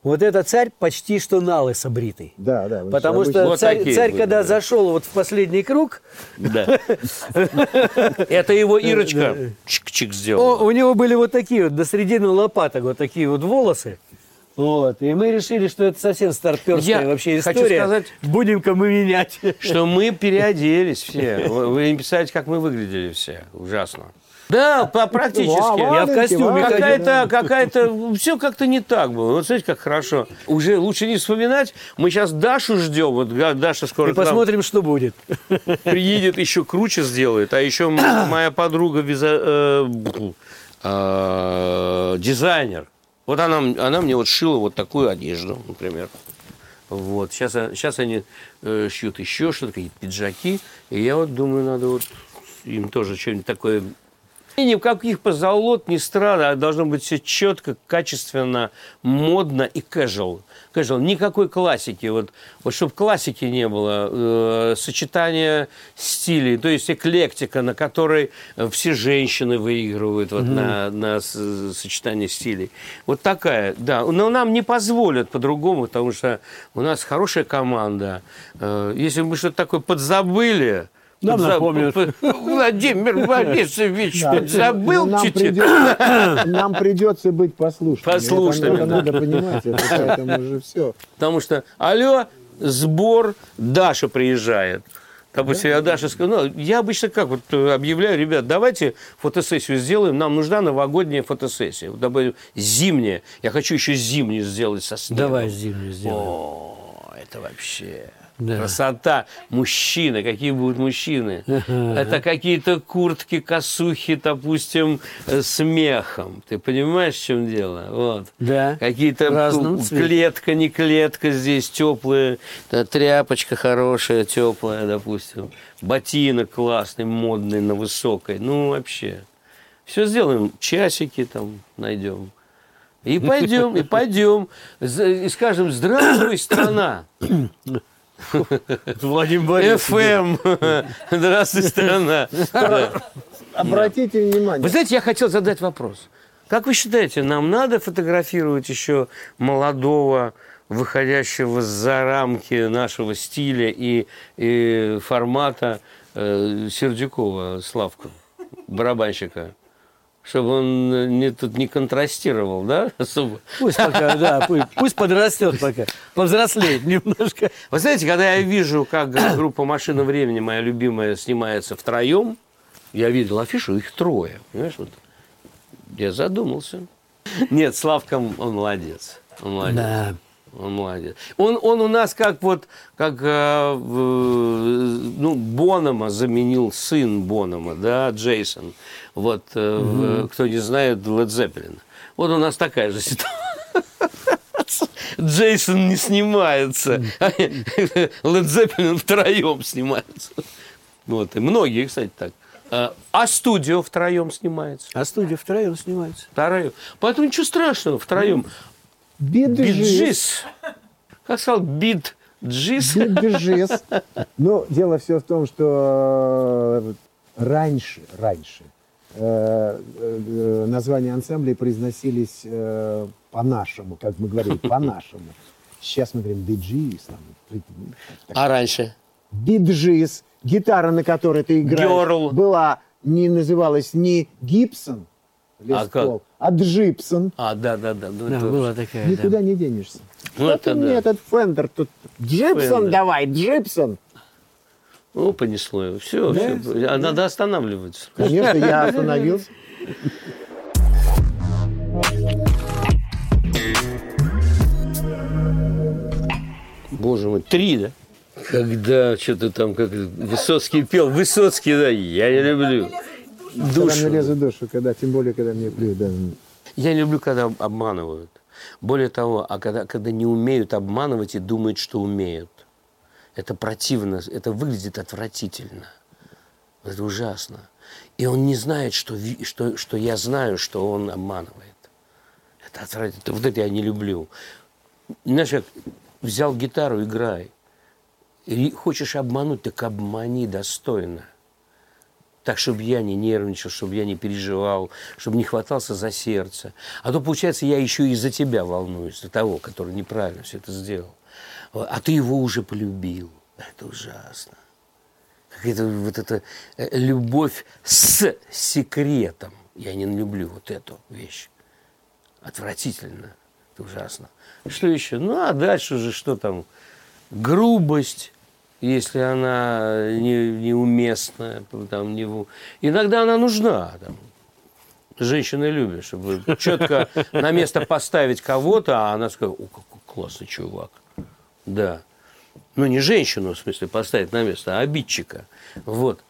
[0.02, 2.34] Вот это царь почти что налысо бритый.
[2.38, 2.86] Да, да.
[2.86, 4.48] Потому что Вот царь, такие царь были, когда да.
[4.48, 6.02] зашел вот в последний круг,
[6.38, 6.80] Да.
[8.30, 9.36] Это его Ирочка
[9.68, 10.63] чик-чик сделала.
[10.63, 13.98] у него были вот такие вот до середины лопаток вот такие вот волосы.
[14.60, 15.02] Вот.
[15.02, 17.80] И мы решили, что это совсем старперская Я вообще хочу история.
[17.80, 19.39] сказать- Будем-ка мы менять.
[19.60, 21.48] Что мы переоделись все.
[21.48, 23.45] Вы не представляете, как мы выглядели все.
[23.54, 24.04] Ужасно.
[24.50, 25.80] Да, по- практически.
[25.80, 26.62] Я в костюме.
[26.63, 29.34] Какая-то, какая-то, все как-то не так было.
[29.34, 30.28] Вот смотрите, как хорошо.
[30.48, 31.74] Уже лучше не вспоминать.
[31.98, 33.12] Мы сейчас Дашу ждем.
[33.12, 35.13] Вот Даша скоро И посмотрим, что будет.
[35.84, 37.54] приедет, еще круче сделает.
[37.54, 40.32] А еще моя подруга виза- э,
[40.84, 42.88] э, дизайнер.
[43.30, 46.10] Вот она, она мне вот шила вот такую одежду, например.
[46.89, 47.32] Вот.
[47.32, 48.24] Сейчас, сейчас они
[48.63, 50.60] э, шьют еще что-то, какие-то пиджаки.
[50.89, 52.02] И я вот думаю, надо вот
[52.63, 53.84] им тоже что-нибудь такое
[54.60, 59.80] и ни в каких позолот, ни стран, а должно быть все четко, качественно, модно и
[59.82, 60.41] casual.
[60.74, 61.02] Casual.
[61.02, 62.08] Никакой классики.
[62.08, 62.32] Вот,
[62.63, 68.93] вот чтобы классики не было, э, сочетание стилей, то есть эклектика, на которой э, все
[68.93, 72.72] женщины выигрывают вот, на, на с- сочетание стилей.
[73.06, 74.06] Вот такая, да.
[74.06, 76.39] Но нам не позволят по-другому, потому что
[76.74, 78.22] у нас хорошая команда.
[78.60, 80.89] Э, если мы что-то такое подзабыли,
[81.22, 81.96] Нам напомнят.
[82.22, 88.14] Владимир Борисович, Да, забыл нам, придется, нам придется быть послушными.
[88.14, 88.96] Послушными, Это, да.
[88.96, 90.96] надо понимать, это поэтому уже все.
[91.16, 92.28] Потому что, алло,
[92.60, 94.84] сбор, Даша приезжает.
[95.34, 100.18] Допустим, я Даша сказал, ну, я обычно как вот э, объявляю, ребят, давайте фотосессию сделаем,
[100.18, 101.92] нам нужна новогодняя фотосессия.
[101.92, 103.22] Вот, допустим, зимняя.
[103.44, 105.28] Я хочу еще зимнюю сделать со снегом.
[105.28, 106.20] Давай зимнюю сделаем.
[106.20, 108.10] О, это вообще...
[108.39, 108.58] Да.
[108.58, 109.25] Красота.
[109.49, 110.23] Мужчины.
[110.23, 111.43] Какие будут мужчины?
[111.45, 116.41] Это какие-то куртки, косухи, допустим, э, с мехом.
[116.47, 117.88] Ты понимаешь, в чем дело?
[117.89, 118.28] Вот.
[118.39, 118.78] Да.
[118.80, 119.52] Какие-то
[119.89, 122.39] клетка, не клетка здесь, теплые,
[122.71, 125.52] да, тряпочка хорошая, теплая, допустим.
[125.82, 128.39] Ботинок классный, модный, на высокой.
[128.39, 129.25] Ну, вообще.
[129.84, 130.54] Все сделаем.
[130.60, 132.32] Часики там найдем.
[133.04, 134.47] И пойдем, и пойдем.
[134.80, 137.06] И скажем, здравствуй, страна.
[139.02, 140.38] Владимир ФМ.
[141.12, 142.30] Здравствуй, страна.
[143.54, 144.62] Обратите внимание.
[144.64, 146.10] Вы знаете, я хотел задать вопрос.
[146.48, 150.34] Как вы считаете, нам надо фотографировать еще молодого,
[150.68, 155.80] выходящего за рамки нашего стиля и, и формата
[156.16, 158.10] э, Сердюкова Славку,
[158.68, 159.54] барабанщика?
[160.30, 163.39] Чтобы он э, не, тут не контрастировал, да, особо?
[163.58, 167.50] Пусть пока, да, пусть, пусть подрастет пока, повзрослеет немножко.
[167.72, 172.38] Вы знаете, когда я вижу, как группа «Машина времени», моя любимая, снимается втроем,
[172.94, 174.39] я видел афишу, их трое.
[174.52, 174.89] Понимаешь, вот.
[175.98, 176.82] Я задумался.
[177.50, 179.20] Нет, Славка, он молодец.
[179.42, 179.76] Он молодец.
[179.76, 180.15] Да.
[180.58, 181.16] Он молодец.
[181.38, 188.74] Он, он у нас как вот, как, э, ну, Бонома заменил сын Бонома, да, Джейсон.
[189.16, 191.80] Вот, э, кто не знает, Led Zeppelin.
[192.18, 193.30] Вот у нас такая же ситуация.
[195.20, 197.04] Джейсон не снимается.
[197.20, 200.32] Led Zeppelin втроем снимается.
[201.06, 202.34] Вот, и многие, кстати, так.
[202.72, 204.88] А а студио втроем снимается.
[204.94, 206.28] А студия втроем снимается.
[206.32, 206.72] Втроем.
[207.00, 208.46] Поэтому ничего страшного, втроем.
[209.20, 210.44] Bee Gees.
[211.26, 212.96] Как сказал, Bee Gees.
[212.96, 213.70] Bee Gees.
[214.38, 216.94] Но дело все в том, что э,
[217.36, 218.64] раньше, раньше
[219.16, 222.46] э, э, названия ансамблей произносились
[223.32, 225.22] по-нашему, как мы говорили, по-нашему.
[225.82, 226.46] Сейчас мы говорим
[228.28, 228.36] так.
[228.36, 228.96] А раньше?
[229.32, 235.06] Bee Gees, гитара, на которой ты играешь, была, не называлась не Гибсон,
[235.60, 236.22] Лес А как?
[236.39, 237.32] А Джипсон.
[237.38, 238.10] А, да, да, да.
[238.10, 239.12] ну Да, была такая, да.
[239.12, 240.00] Никуда не денешься.
[240.38, 240.93] Ну, Вот это мне да.
[241.00, 241.89] этот Фендер тут.
[242.22, 242.91] Джипсон Фендер.
[242.91, 243.98] давай, Джипсон.
[245.13, 246.00] Ну, понесло его.
[246.00, 246.88] Все, все.
[246.88, 248.10] А надо останавливаться.
[248.15, 249.50] Конечно, я остановился.
[256.91, 257.91] Боже мой, три, да?
[258.50, 262.89] Когда что-то там, как Высоцкий пел, Высоцкий, да, я не люблю.
[263.56, 264.00] Когда Душу.
[264.00, 266.10] мне лезут душу, когда, тем более, когда мне плюют, да.
[266.76, 268.30] Я не люблю, когда обманывают.
[268.82, 272.50] Более того, а когда, когда не умеют обманывать и думают, что умеют.
[273.36, 275.88] Это противно, это выглядит отвратительно.
[276.84, 277.70] Это ужасно.
[278.18, 281.76] И он не знает, что, что, что я знаю, что он обманывает.
[282.66, 283.36] Это отвратительно.
[283.36, 284.28] Вот это я не люблю.
[285.26, 285.64] Знаешь, как
[286.22, 287.52] взял гитару, играй.
[288.46, 291.26] И хочешь обмануть, так обмани достойно.
[292.50, 296.74] Так, чтобы я не нервничал, чтобы я не переживал, чтобы не хватался за сердце.
[297.04, 300.72] А то, получается, я еще и за тебя волнуюсь, за того, который неправильно все это
[300.72, 301.14] сделал.
[301.74, 303.30] А ты его уже полюбил.
[303.56, 304.58] Это ужасно.
[305.50, 306.42] Какая-то вот эта
[306.78, 309.54] э, любовь с секретом.
[309.76, 311.52] Я не люблю вот эту вещь.
[312.42, 313.36] Отвратительно.
[313.76, 314.28] Это ужасно.
[314.66, 315.20] Что еще?
[315.20, 316.66] Ну, а дальше уже что там?
[317.30, 318.34] Грубость,
[318.82, 321.63] если она не, неуместная.
[321.89, 322.24] Там, не,
[322.82, 323.94] иногда она нужна.
[324.00, 324.15] Там.
[325.18, 330.92] Женщины любят, чтобы четко на место поставить кого-то, а она скажет, о, какой классный чувак.
[331.65, 332.02] Да.
[332.76, 335.46] Ну, не женщину, в смысле, поставить на место, а обидчика.
[335.86, 336.22] Вот.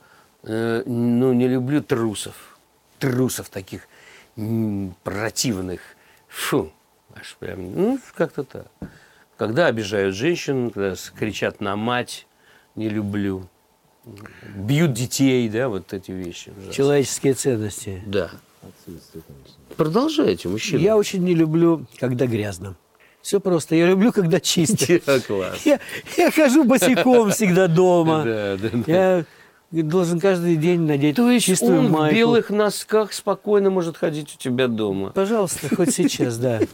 [0.44, 2.58] Э, Ну, не люблю трусов.
[2.98, 3.88] Трусов таких
[5.04, 5.82] противных.
[6.28, 6.72] Фу.
[7.16, 8.68] Аж прям, ну, как-то так.
[9.38, 12.26] Когда обижают женщин, когда кричат на мать,
[12.80, 13.44] не люблю.
[14.56, 16.50] Бьют детей, да, вот эти вещи.
[16.50, 16.74] ужасные.
[16.74, 18.02] Человеческие ценности.
[18.08, 18.32] Да.
[19.76, 20.80] Продолжайте, мужчина.
[20.80, 22.76] Я очень не люблю, когда грязно.
[23.22, 23.76] Все просто.
[23.76, 24.94] Я люблю, когда чисто.
[25.66, 25.80] Я,
[26.18, 28.24] я хожу босиком всегда дома.
[28.24, 29.26] Да, да, да.
[29.72, 32.16] Я должен каждый день надеть То есть чистую он в майку.
[32.16, 35.12] белых носках спокойно может ходить у тебя дома.
[35.12, 36.60] Пожалуйста, хоть сейчас, да.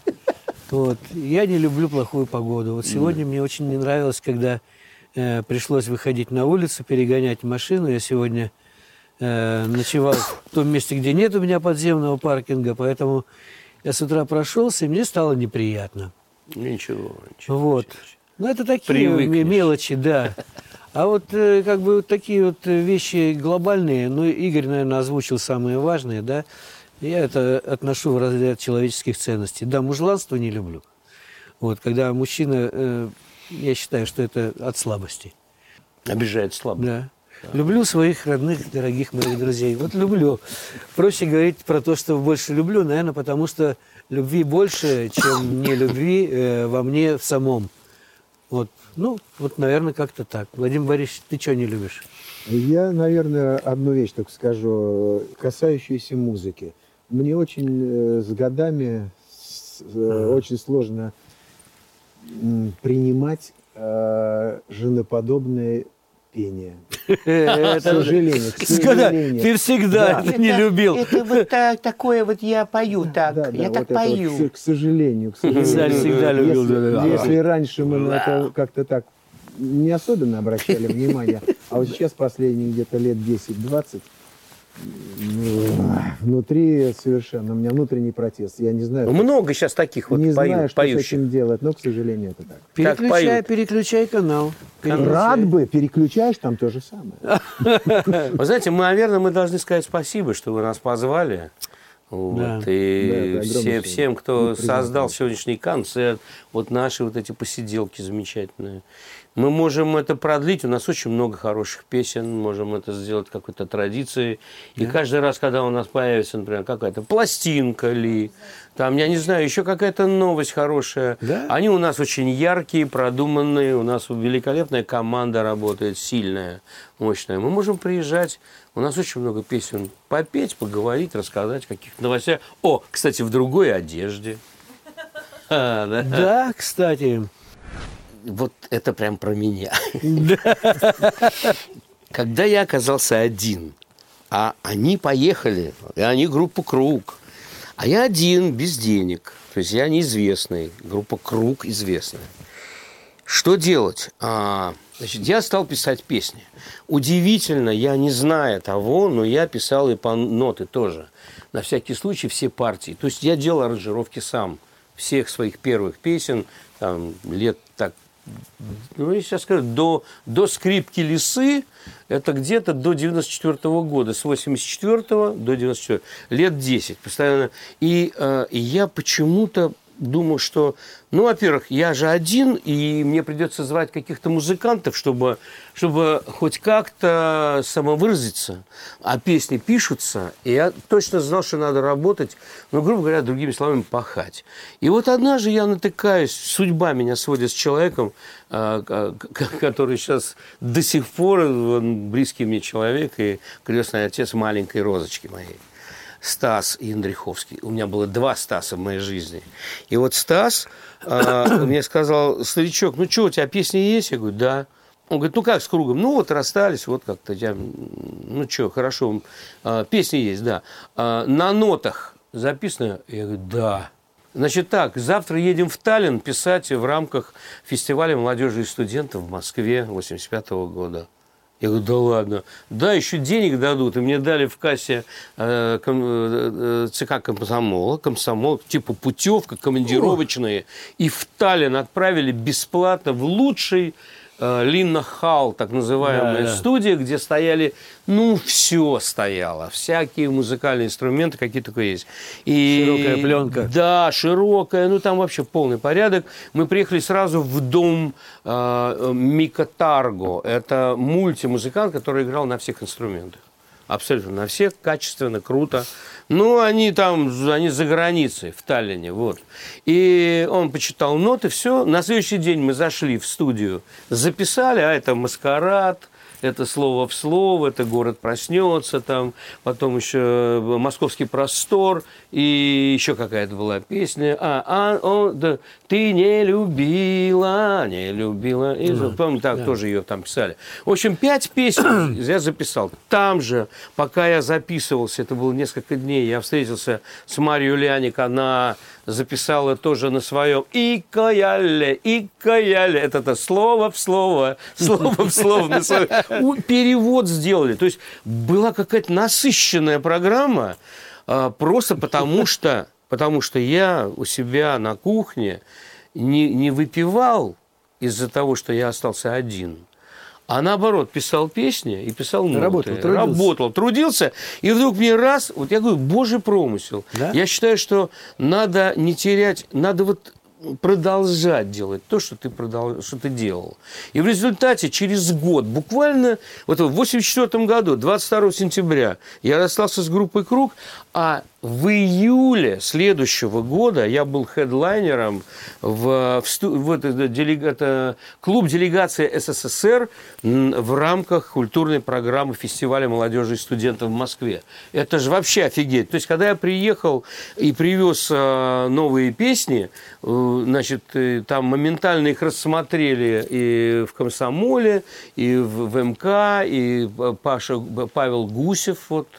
[0.71, 0.97] Вот.
[1.13, 2.73] Я не люблю плохую погоду.
[2.73, 4.61] Вот сегодня мне очень не нравилось, когда
[5.15, 7.88] э, пришлось выходить на улицу, перегонять машину.
[7.88, 8.51] Я сегодня
[9.19, 13.25] э, ночевал в том месте, где нет у меня подземного паркинга, поэтому
[13.84, 16.12] я с утра прошелся, и мне стало неприятно.
[16.54, 17.58] Ничего, ничего.
[17.58, 17.86] Вот.
[17.88, 17.99] ничего.
[18.38, 19.30] Ну, это такие Привыкнешь.
[19.30, 20.34] ме- мелочи, да.
[20.93, 25.78] А вот э, как бы вот такие вот вещи глобальные, ну, Игорь, наверное, озвучил самые
[25.80, 26.45] важные, да,
[27.01, 29.65] я это отношу в разряд человеческих ценностей.
[29.65, 30.82] Да, мужланство не люблю.
[31.60, 33.10] Вот, когда мужчина э,
[33.49, 35.34] Я считаю, что это от слабости.
[36.05, 36.84] Обижает слабо.
[36.84, 37.10] Да.
[37.53, 39.75] Люблю своих родных, дорогих моих друзей.
[39.75, 40.39] Вот люблю.
[40.95, 43.77] Проще говорить про то, что больше люблю, наверное, потому что
[44.10, 47.69] любви больше, чем не любви э, во мне в самом.
[48.49, 48.69] Вот.
[48.95, 50.47] Ну, вот, наверное, как-то так.
[50.53, 52.03] Владимир Борисович, ты что не любишь?
[52.47, 56.73] Я, наверное, одну вещь только скажу, касающуюся музыки.
[57.10, 61.12] Мне очень э, с годами с- э, очень сложно
[62.81, 65.85] принимать э, женоподобное
[66.33, 66.75] пение.
[67.07, 69.41] К сожалению, к Всегда, сожалению.
[69.41, 70.95] ты всегда это не любил.
[70.95, 74.49] Это вот так, такое вот я пою так, я так пою.
[74.49, 75.99] к, сожалению, к сожалению.
[75.99, 77.05] всегда любил.
[77.05, 79.05] Если, раньше мы на это как-то так
[79.57, 83.99] не особенно обращали внимание, а вот сейчас последние где-то лет 10-20, ну,
[86.21, 88.59] внутри совершенно, у меня внутренний протест.
[88.59, 91.13] Я не знаю, Много сейчас таких вот не пою- знаю, что с поющих.
[91.13, 92.57] этим делать, но, к сожалению, это так.
[92.73, 93.47] Переключай, поют.
[93.47, 94.51] переключай канал.
[94.81, 95.07] Переключай.
[95.13, 97.39] Рад бы, переключаешь, там то же самое.
[98.33, 101.51] Вы знаете, мы, наверное, мы должны сказать спасибо, что вы нас позвали.
[102.09, 102.38] Вот.
[102.38, 102.59] Да.
[102.67, 106.19] И Да, это все- огромное всем, кто ну, создал сегодняшний концерт,
[106.53, 108.83] вот наши вот эти посиделки замечательные.
[109.35, 114.39] Мы можем это продлить, у нас очень много хороших песен, можем это сделать какой-то традицией.
[114.75, 118.31] И каждый раз, когда у нас появится, например, какая-то пластинка ли,
[118.77, 121.17] там, я не знаю, еще какая-то новость хорошая.
[121.19, 121.47] Да.
[121.49, 126.61] Они у нас очень яркие, продуманные, у нас великолепная команда работает, сильная,
[126.97, 127.37] мощная.
[127.37, 128.39] Мы можем приезжать,
[128.73, 132.39] у нас очень много песен попеть, поговорить, рассказать каких-то новостях.
[132.61, 134.37] О, кстати, в другой одежде.
[135.47, 136.01] А, да?
[136.01, 137.29] Да, кстати.
[138.25, 139.71] Вот это прям про меня.
[142.11, 143.73] Когда я оказался один,
[144.29, 147.19] а они поехали, и они группа «Круг»,
[147.75, 152.23] а я один, без денег, то есть я неизвестный, группа «Круг» известная.
[153.25, 154.11] Что делать?
[154.19, 156.43] А, значит, я стал писать песни.
[156.88, 161.09] Удивительно, я не зная того, но я писал и по ноты тоже.
[161.51, 162.95] На всякий случай все партии.
[162.99, 164.59] То есть я делал аранжировки сам
[164.95, 166.45] всех своих первых песен,
[166.79, 167.93] там, лет так,
[168.95, 171.63] сейчас скажу, до, до скрипки лисы,
[172.07, 177.49] это где-то до 94 года, с 84 до 94 лет 10 постоянно.
[177.79, 180.75] И, э, и я почему-то думал, что,
[181.12, 185.38] ну, во-первых, я же один, и мне придется звать каких-то музыкантов, чтобы,
[185.73, 188.63] чтобы хоть как-то самовыразиться.
[189.01, 192.38] А песни пишутся, и я точно знал, что надо работать,
[192.71, 194.45] ну, грубо говоря, другими словами, пахать.
[194.81, 198.13] И вот однажды я натыкаюсь, судьба меня сводит с человеком,
[198.49, 199.15] а,
[199.60, 201.45] который сейчас до сих пор
[201.81, 205.58] близкий мне человек и крестный отец маленькой розочки моей.
[206.25, 206.93] Стас и.
[206.93, 209.41] У меня было два Стаса в моей жизни.
[209.89, 210.67] И вот Стас
[211.05, 214.11] а, мне сказал, старичок, ну что, у тебя песни есть?
[214.11, 214.67] Я говорю, да.
[215.09, 216.01] Он говорит, ну как с кругом?
[216.01, 219.21] Ну вот расстались, вот как-то я, ну что, хорошо,
[219.63, 220.63] А, песни есть, да.
[220.95, 223.01] А, на нотах записано?
[223.07, 223.91] Я говорю, да.
[224.33, 227.33] Значит так, завтра едем в Таллин писать в рамках
[227.63, 231.07] фестиваля молодежи и студентов в Москве 85 года.
[231.61, 232.43] Я говорю, да ладно.
[232.69, 233.95] Да, еще денег дадут.
[233.95, 235.05] И мне дали в кассе
[235.37, 240.65] э, ком- э, э, ЦК комсомола, комсомол, типа путевка, командировочные.
[240.97, 243.95] И в Таллин отправили бесплатно в лучший
[244.39, 246.55] Линна Халл, так называемая Да, да.
[246.55, 247.73] студия, где стояли,
[248.05, 249.69] ну, все стояло.
[249.69, 252.05] Всякие музыкальные инструменты, какие только есть.
[252.45, 253.69] И, Широкая пленка.
[253.73, 254.89] Да, широкая.
[254.89, 256.25] Ну, там вообще полный порядок.
[256.53, 260.41] Мы приехали сразу в дом э, Мика Тарго.
[260.43, 263.41] Это мультимузыкант, который играл на всех инструментах.
[263.87, 265.85] Абсолютно на всех, качественно, круто.
[266.27, 269.39] Ну, они там, они за границей, в Таллине, вот.
[269.85, 271.85] И он почитал ноты, все.
[271.85, 276.09] На следующий день мы зашли в студию, записали, а это «Маскарад»,
[276.41, 283.55] это слово в слово, это город проснется, там, потом еще московский простор, и еще какая-то
[283.55, 284.37] была песня.
[284.39, 288.73] А, а о, да, ты не любила, не любила.
[288.73, 290.57] И, помню, так тоже ее там писали.
[290.85, 292.91] В общем, пять песен я записал.
[293.09, 298.75] Там же, пока я записывался, это было несколько дней, я встретился с Марией Ляник, она
[299.05, 302.99] записала тоже на своем «Икаяле, икаяле».
[302.99, 305.67] Это-то слово в слово, слово в слово.
[305.67, 306.07] на своем.
[306.27, 307.75] Перевод сделали.
[307.75, 310.77] То есть была какая-то насыщенная программа,
[311.27, 315.61] а, просто потому что, потому что я у себя на кухне
[316.13, 317.55] не, не выпивал
[317.99, 319.85] из-за того, что я остался один.
[320.47, 322.59] А наоборот, писал песни и писал ноты.
[322.59, 323.19] Работал, трудился.
[323.19, 324.31] Работал, трудился.
[324.61, 327.03] И вдруг мне раз, вот я говорю, божий промысел.
[327.13, 327.31] Да?
[327.31, 330.33] Я считаю, что надо не терять, надо вот
[330.81, 333.01] продолжать делать то, что ты, продол...
[333.01, 333.77] что ты делал.
[334.13, 336.37] И в результате через год, буквально
[336.67, 340.73] вот в 84 году, 22 сентября, я расстался с группой «Круг»,
[341.17, 345.43] а в июле следующего года я был хедлайнером
[345.82, 350.09] в, в, в это, делега- клуб делегации СССР
[350.43, 354.61] в рамках культурной программы фестиваля молодежи и студентов в Москве.
[354.91, 356.09] Это же вообще офигеть.
[356.09, 357.24] То есть, когда я приехал
[357.55, 359.89] и привез э, новые песни,
[360.22, 365.03] э, значит, э, там моментально их рассмотрели и в комсомоле,
[365.38, 367.09] и в, в МК, и
[367.41, 369.30] Паша Павел Гусев, вот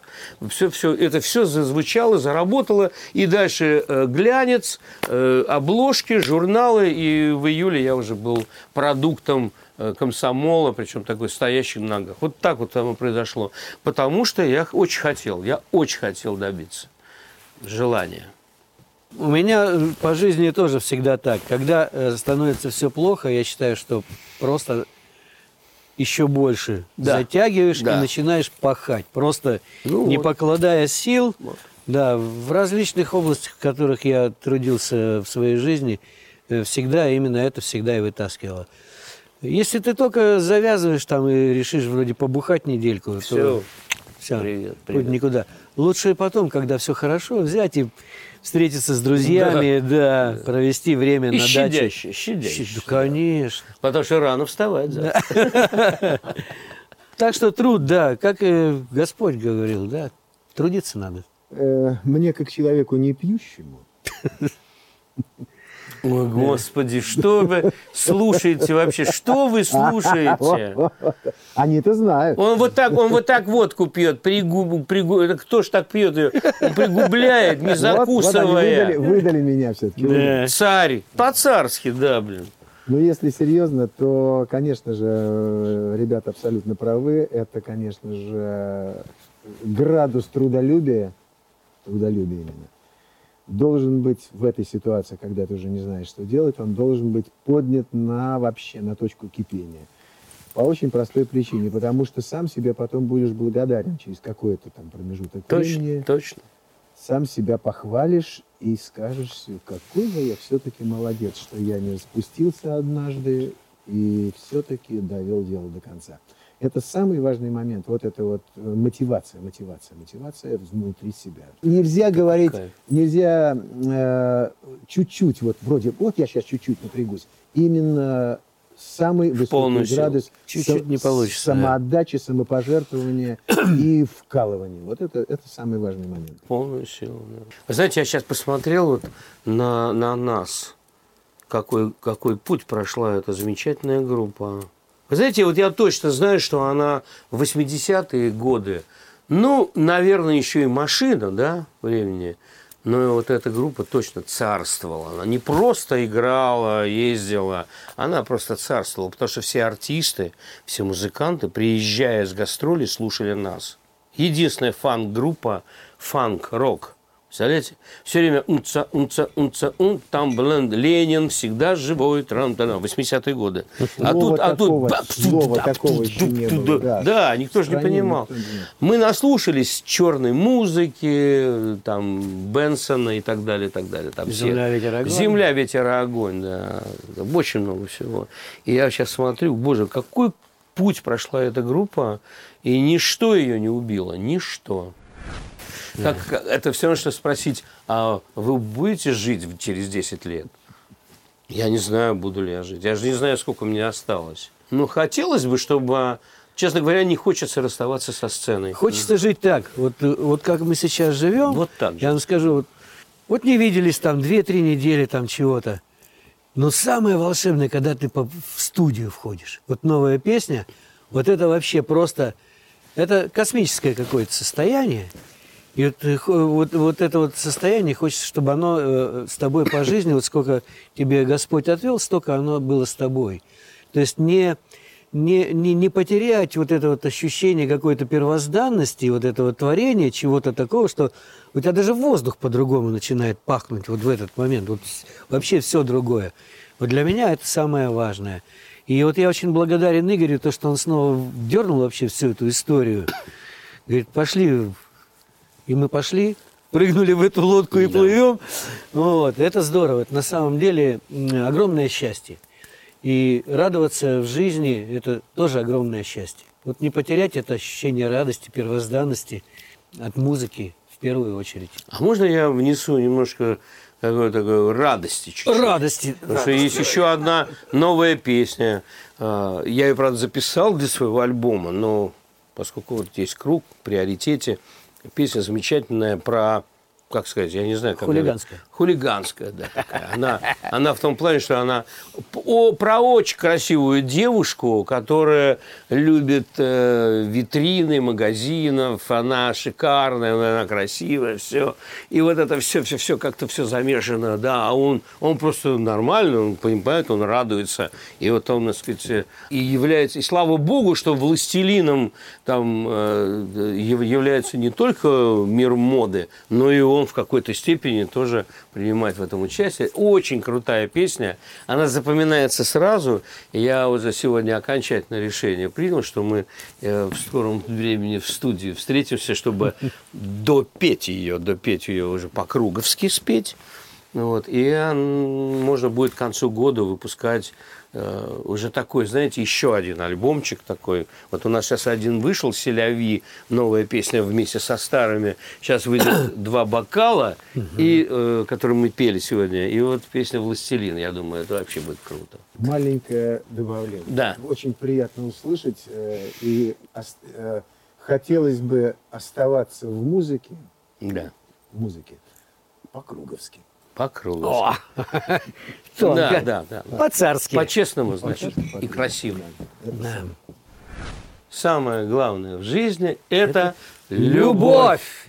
[0.49, 7.47] все, все, это все зазвучало, заработало, и дальше э, глянец, э, обложки, журналы, и в
[7.47, 12.17] июле я уже был продуктом э, комсомола, причем такой стоящий на ногах.
[12.21, 13.53] Вот так вот оно произошло.
[13.83, 16.89] Потому что я очень хотел, я очень хотел добиться
[17.65, 18.29] желания.
[19.19, 21.41] У меня по жизни тоже всегда так.
[21.49, 24.03] Когда становится все плохо, я считаю, что
[24.39, 24.85] просто
[25.99, 27.19] еще больше Да.
[27.19, 27.97] затягиваешь Да.
[27.99, 29.07] и начинаешь пахать.
[29.07, 30.23] Просто Ну не вот.
[30.25, 31.35] покладая сил.
[31.39, 31.59] Вот.
[31.87, 36.01] Да, в различных областях, в которых я трудился в своей жизни,
[36.49, 38.67] э, всегда именно это всегда и вытаскивало.
[39.43, 43.37] Если ты только завязываешь там и решишь вроде побухать недельку, Все.
[43.37, 43.63] то
[44.19, 45.07] все, Привет, привет.
[45.09, 45.47] никуда.
[45.77, 47.87] Лучше потом, когда все хорошо, взять и
[48.47, 51.49] встретиться с друзьями, да, провести время И на даче.
[51.49, 52.67] щадяще, щадяще.
[52.77, 53.67] Да, конечно.
[53.81, 54.93] Потому что рано вставать.
[54.93, 56.21] завтра.
[57.17, 60.11] Так что труд, да, как и Господь говорил, да,
[60.55, 61.25] трудиться надо.
[61.51, 63.81] Э, Мне, как человеку не пьющему,
[66.13, 69.05] Ой, господи, что вы слушаете вообще?
[69.05, 70.91] Что вы слушаете?
[71.55, 72.39] они-то знают.
[72.39, 76.17] Он вот так, он вот так водку пьет, пригуб, пригу- это кто ж так пьет
[76.17, 76.31] ее?
[76.31, 78.87] Пригубляет, не Вот- вот они закусывая.
[78.87, 80.07] выдали, выдали меня все-таки.
[80.07, 80.47] Да.
[80.49, 82.47] Царь, по-царски, да, блин.
[82.87, 87.29] Но если серьезно, то, конечно же, ребята абсолютно правы.
[87.33, 88.95] Это, конечно же,
[89.65, 91.13] градус трудолюбия,
[91.85, 92.53] трудолюбия именно,
[93.47, 97.27] должен быть в этой ситуации, когда ты уже не знаешь, что делать, он должен быть
[97.45, 99.87] поднят на вообще, на точку кипения.
[100.55, 105.45] По очень простой причине, потому что сам себе потом будешь благодарен через какой-то там промежуток
[105.49, 106.43] времени Точно, точно.
[106.99, 113.53] сам себя похвалишь и скажешь, какой же я все-таки молодец, что я не спустился однажды
[113.87, 116.19] и все-таки довел дело до конца.
[116.59, 117.85] Это самый важный момент.
[117.87, 121.45] Вот это вот э, мотивация, мотивация, мотивация внутри себя.
[121.63, 122.71] Нельзя говорить, Кайф.
[122.89, 124.51] нельзя э,
[124.87, 127.27] чуть-чуть, вот вроде, вот я сейчас чуть-чуть напрягусь.
[127.53, 128.41] Именно
[128.77, 131.55] самый высокий градус Чуть-чуть не получится, да.
[131.55, 133.39] самоотдачи, самопожертвования
[133.79, 134.83] и вкалывания.
[134.83, 136.41] Вот это, это самый важный момент.
[136.47, 137.23] Полную силу.
[137.31, 137.43] да.
[137.69, 139.03] Вы знаете, я сейчас посмотрел вот
[139.45, 140.75] на, на нас,
[141.49, 144.63] какой, какой путь прошла эта замечательная группа.
[145.09, 148.83] Вы знаете, вот я точно знаю, что она в 80-е годы,
[149.29, 152.37] ну, наверное, еще и машина, да, времени,
[152.83, 155.13] но вот эта группа точно царствовала.
[155.13, 160.33] Она не просто играла, ездила, она просто царствовала, потому что все артисты,
[160.65, 163.79] все музыканты, приезжая с гастролей, слушали нас.
[164.15, 165.63] Единственная фанк-группа
[165.99, 166.96] фанк-рок.
[167.37, 167.75] Представляете?
[168.03, 173.67] Все время унца, унца, унца, ун, там, блин, Ленин всегда живой, трам -тарам, 80-е годы.
[173.99, 174.89] А тут, а тут,
[177.05, 178.27] да, никто же не понимал.
[178.81, 182.23] Мы наслушались черной музыки, там,
[182.53, 184.13] Бенсона и так далее, и так далее.
[184.13, 185.11] Там все- «Земля, ветер, огонь».
[185.11, 186.83] Земля, ветер, огонь, да.
[187.35, 188.29] Очень много всего.
[188.65, 190.31] И я сейчас смотрю, боже, какой
[190.75, 192.19] путь прошла эта группа,
[192.63, 194.95] и ничто ее не убило, ничто.
[196.03, 200.47] Как, как- это все равно, что спросить, а вы будете жить через 10 лет?
[201.49, 202.83] Я не знаю, буду ли я жить.
[202.85, 204.51] Я же не знаю, сколько меня осталось.
[204.71, 206.19] Ну, хотелось бы, чтобы,
[206.57, 208.73] честно говоря, не хочется расставаться со сценой.
[208.73, 211.53] Хочется жить так, вот, э, вот как мы сейчас живем.
[211.53, 212.01] Вот так же.
[212.01, 212.67] Я вам скажу, вот,
[213.29, 215.81] вот не виделись там 2-3 недели там чего-то.
[216.57, 219.61] Но самое волшебное, когда ты по- в студию входишь.
[219.69, 220.67] Вот новая песня,
[221.11, 222.35] вот это вообще просто,
[222.97, 225.07] это космическое какое-то состояние.
[225.77, 229.85] И вот, э, вот, вот это вот состояние, хочется, чтобы оно э, с тобой по
[229.85, 230.63] жизни, вот сколько
[230.95, 233.43] тебе Господь отвел, столько оно было с тобой.
[233.93, 234.57] То есть не,
[235.13, 240.89] не, не, не потерять вот это вот ощущение какой-то первозданности, вот этого творения, чего-то такого,
[240.89, 241.13] что
[241.53, 244.71] у тебя даже воздух по-другому начинает пахнуть вот в этот момент.
[244.71, 244.81] Вот
[245.29, 246.33] вообще все другое.
[246.79, 248.43] Вот для меня это самое важное.
[248.87, 253.07] И вот я очень благодарен Игорю, то, что он снова дернул вообще всю эту историю.
[253.87, 254.71] Говорит, пошли.
[255.67, 256.37] И мы пошли.
[256.71, 258.39] прыгнули в эту лодку и плывем.
[258.93, 260.01] Вот, это здорово.
[260.03, 262.39] Это на самом деле огромное счастье.
[263.03, 266.47] И радоваться в жизни– это тоже огромное счастье.
[266.65, 269.45] Вот не потерять это ощущение радости, первозданности
[270.01, 271.71] от музыки в первую очередь.
[271.89, 273.59] А можно я внесу немножко
[274.01, 275.57] такой, такой радости чуть-чуть?
[275.61, 276.17] Радости.
[276.21, 278.83] Потому что есть еще одна новая песня.
[279.19, 282.13] А, Я ее, правда, записал для своего альбома, но
[282.57, 284.59] поскольку вот есть круг в приоритете,
[285.15, 286.65] песня замечательная про,
[287.09, 288.59] как сказать, я не знаю, как Хулиганская.
[288.59, 289.67] она- Хулиганская, да.
[289.73, 290.11] такая.
[290.13, 290.41] Она,
[290.73, 291.85] она в том плане, что она
[292.45, 301.77] о, про очень красивую девушку, которая любит э, витрины магазинов, она шикарная, она красивая, все.
[302.11, 306.39] И вот это все, все, все как-то все замешано, да, а он, он просто нормальный,
[306.41, 307.93] он понимает, он радуется.
[308.19, 312.13] И вот он, так сказать, и является, и слава богу, что властелином
[312.45, 313.47] там э,
[313.77, 315.07] яв- является не только
[315.47, 319.91] мир моды, но и он в какой-то степени тоже принимает в этом участие.
[319.95, 321.37] Очень крутая песня,
[321.67, 323.23] она запоминается сразу.
[323.53, 326.47] Я вот за сегодня окончательное решение принял, что мы
[326.81, 329.75] э, в скором времени в студии встретимся, чтобы
[330.13, 333.57] допеть ее, допеть ее уже по-круговски спеть.
[334.13, 337.53] Вот, и можно будет к концу года выпускать
[338.45, 341.07] уже такой, знаете, еще один альбомчик такой.
[341.31, 345.37] Вот у нас сейчас один вышел, «Селяви», новая песня вместе со старыми.
[345.61, 347.37] Сейчас выйдет два бокала,
[347.79, 349.69] и, э, которые мы пели сегодня.
[349.69, 350.97] И вот песня «Властелин».
[350.97, 352.39] Я думаю, это вообще будет круто.
[352.59, 354.03] Маленькое добавление.
[354.07, 354.37] Да.
[354.47, 355.83] Очень приятно услышать.
[355.89, 356.75] э, И
[357.35, 357.61] э,
[357.99, 360.51] хотелось бы оставаться в музыке,
[361.01, 361.33] Да,
[361.73, 362.17] в музыке
[362.93, 363.61] по-круговски.
[365.99, 366.15] Тонко.
[366.15, 366.83] Да, да, да.
[366.85, 366.97] да.
[366.97, 367.57] По-царски.
[367.57, 369.41] По-честному, значит, и красиво.
[369.83, 370.19] Да.
[371.51, 373.75] Самое главное в жизни– это
[374.11, 375.26] Любовь.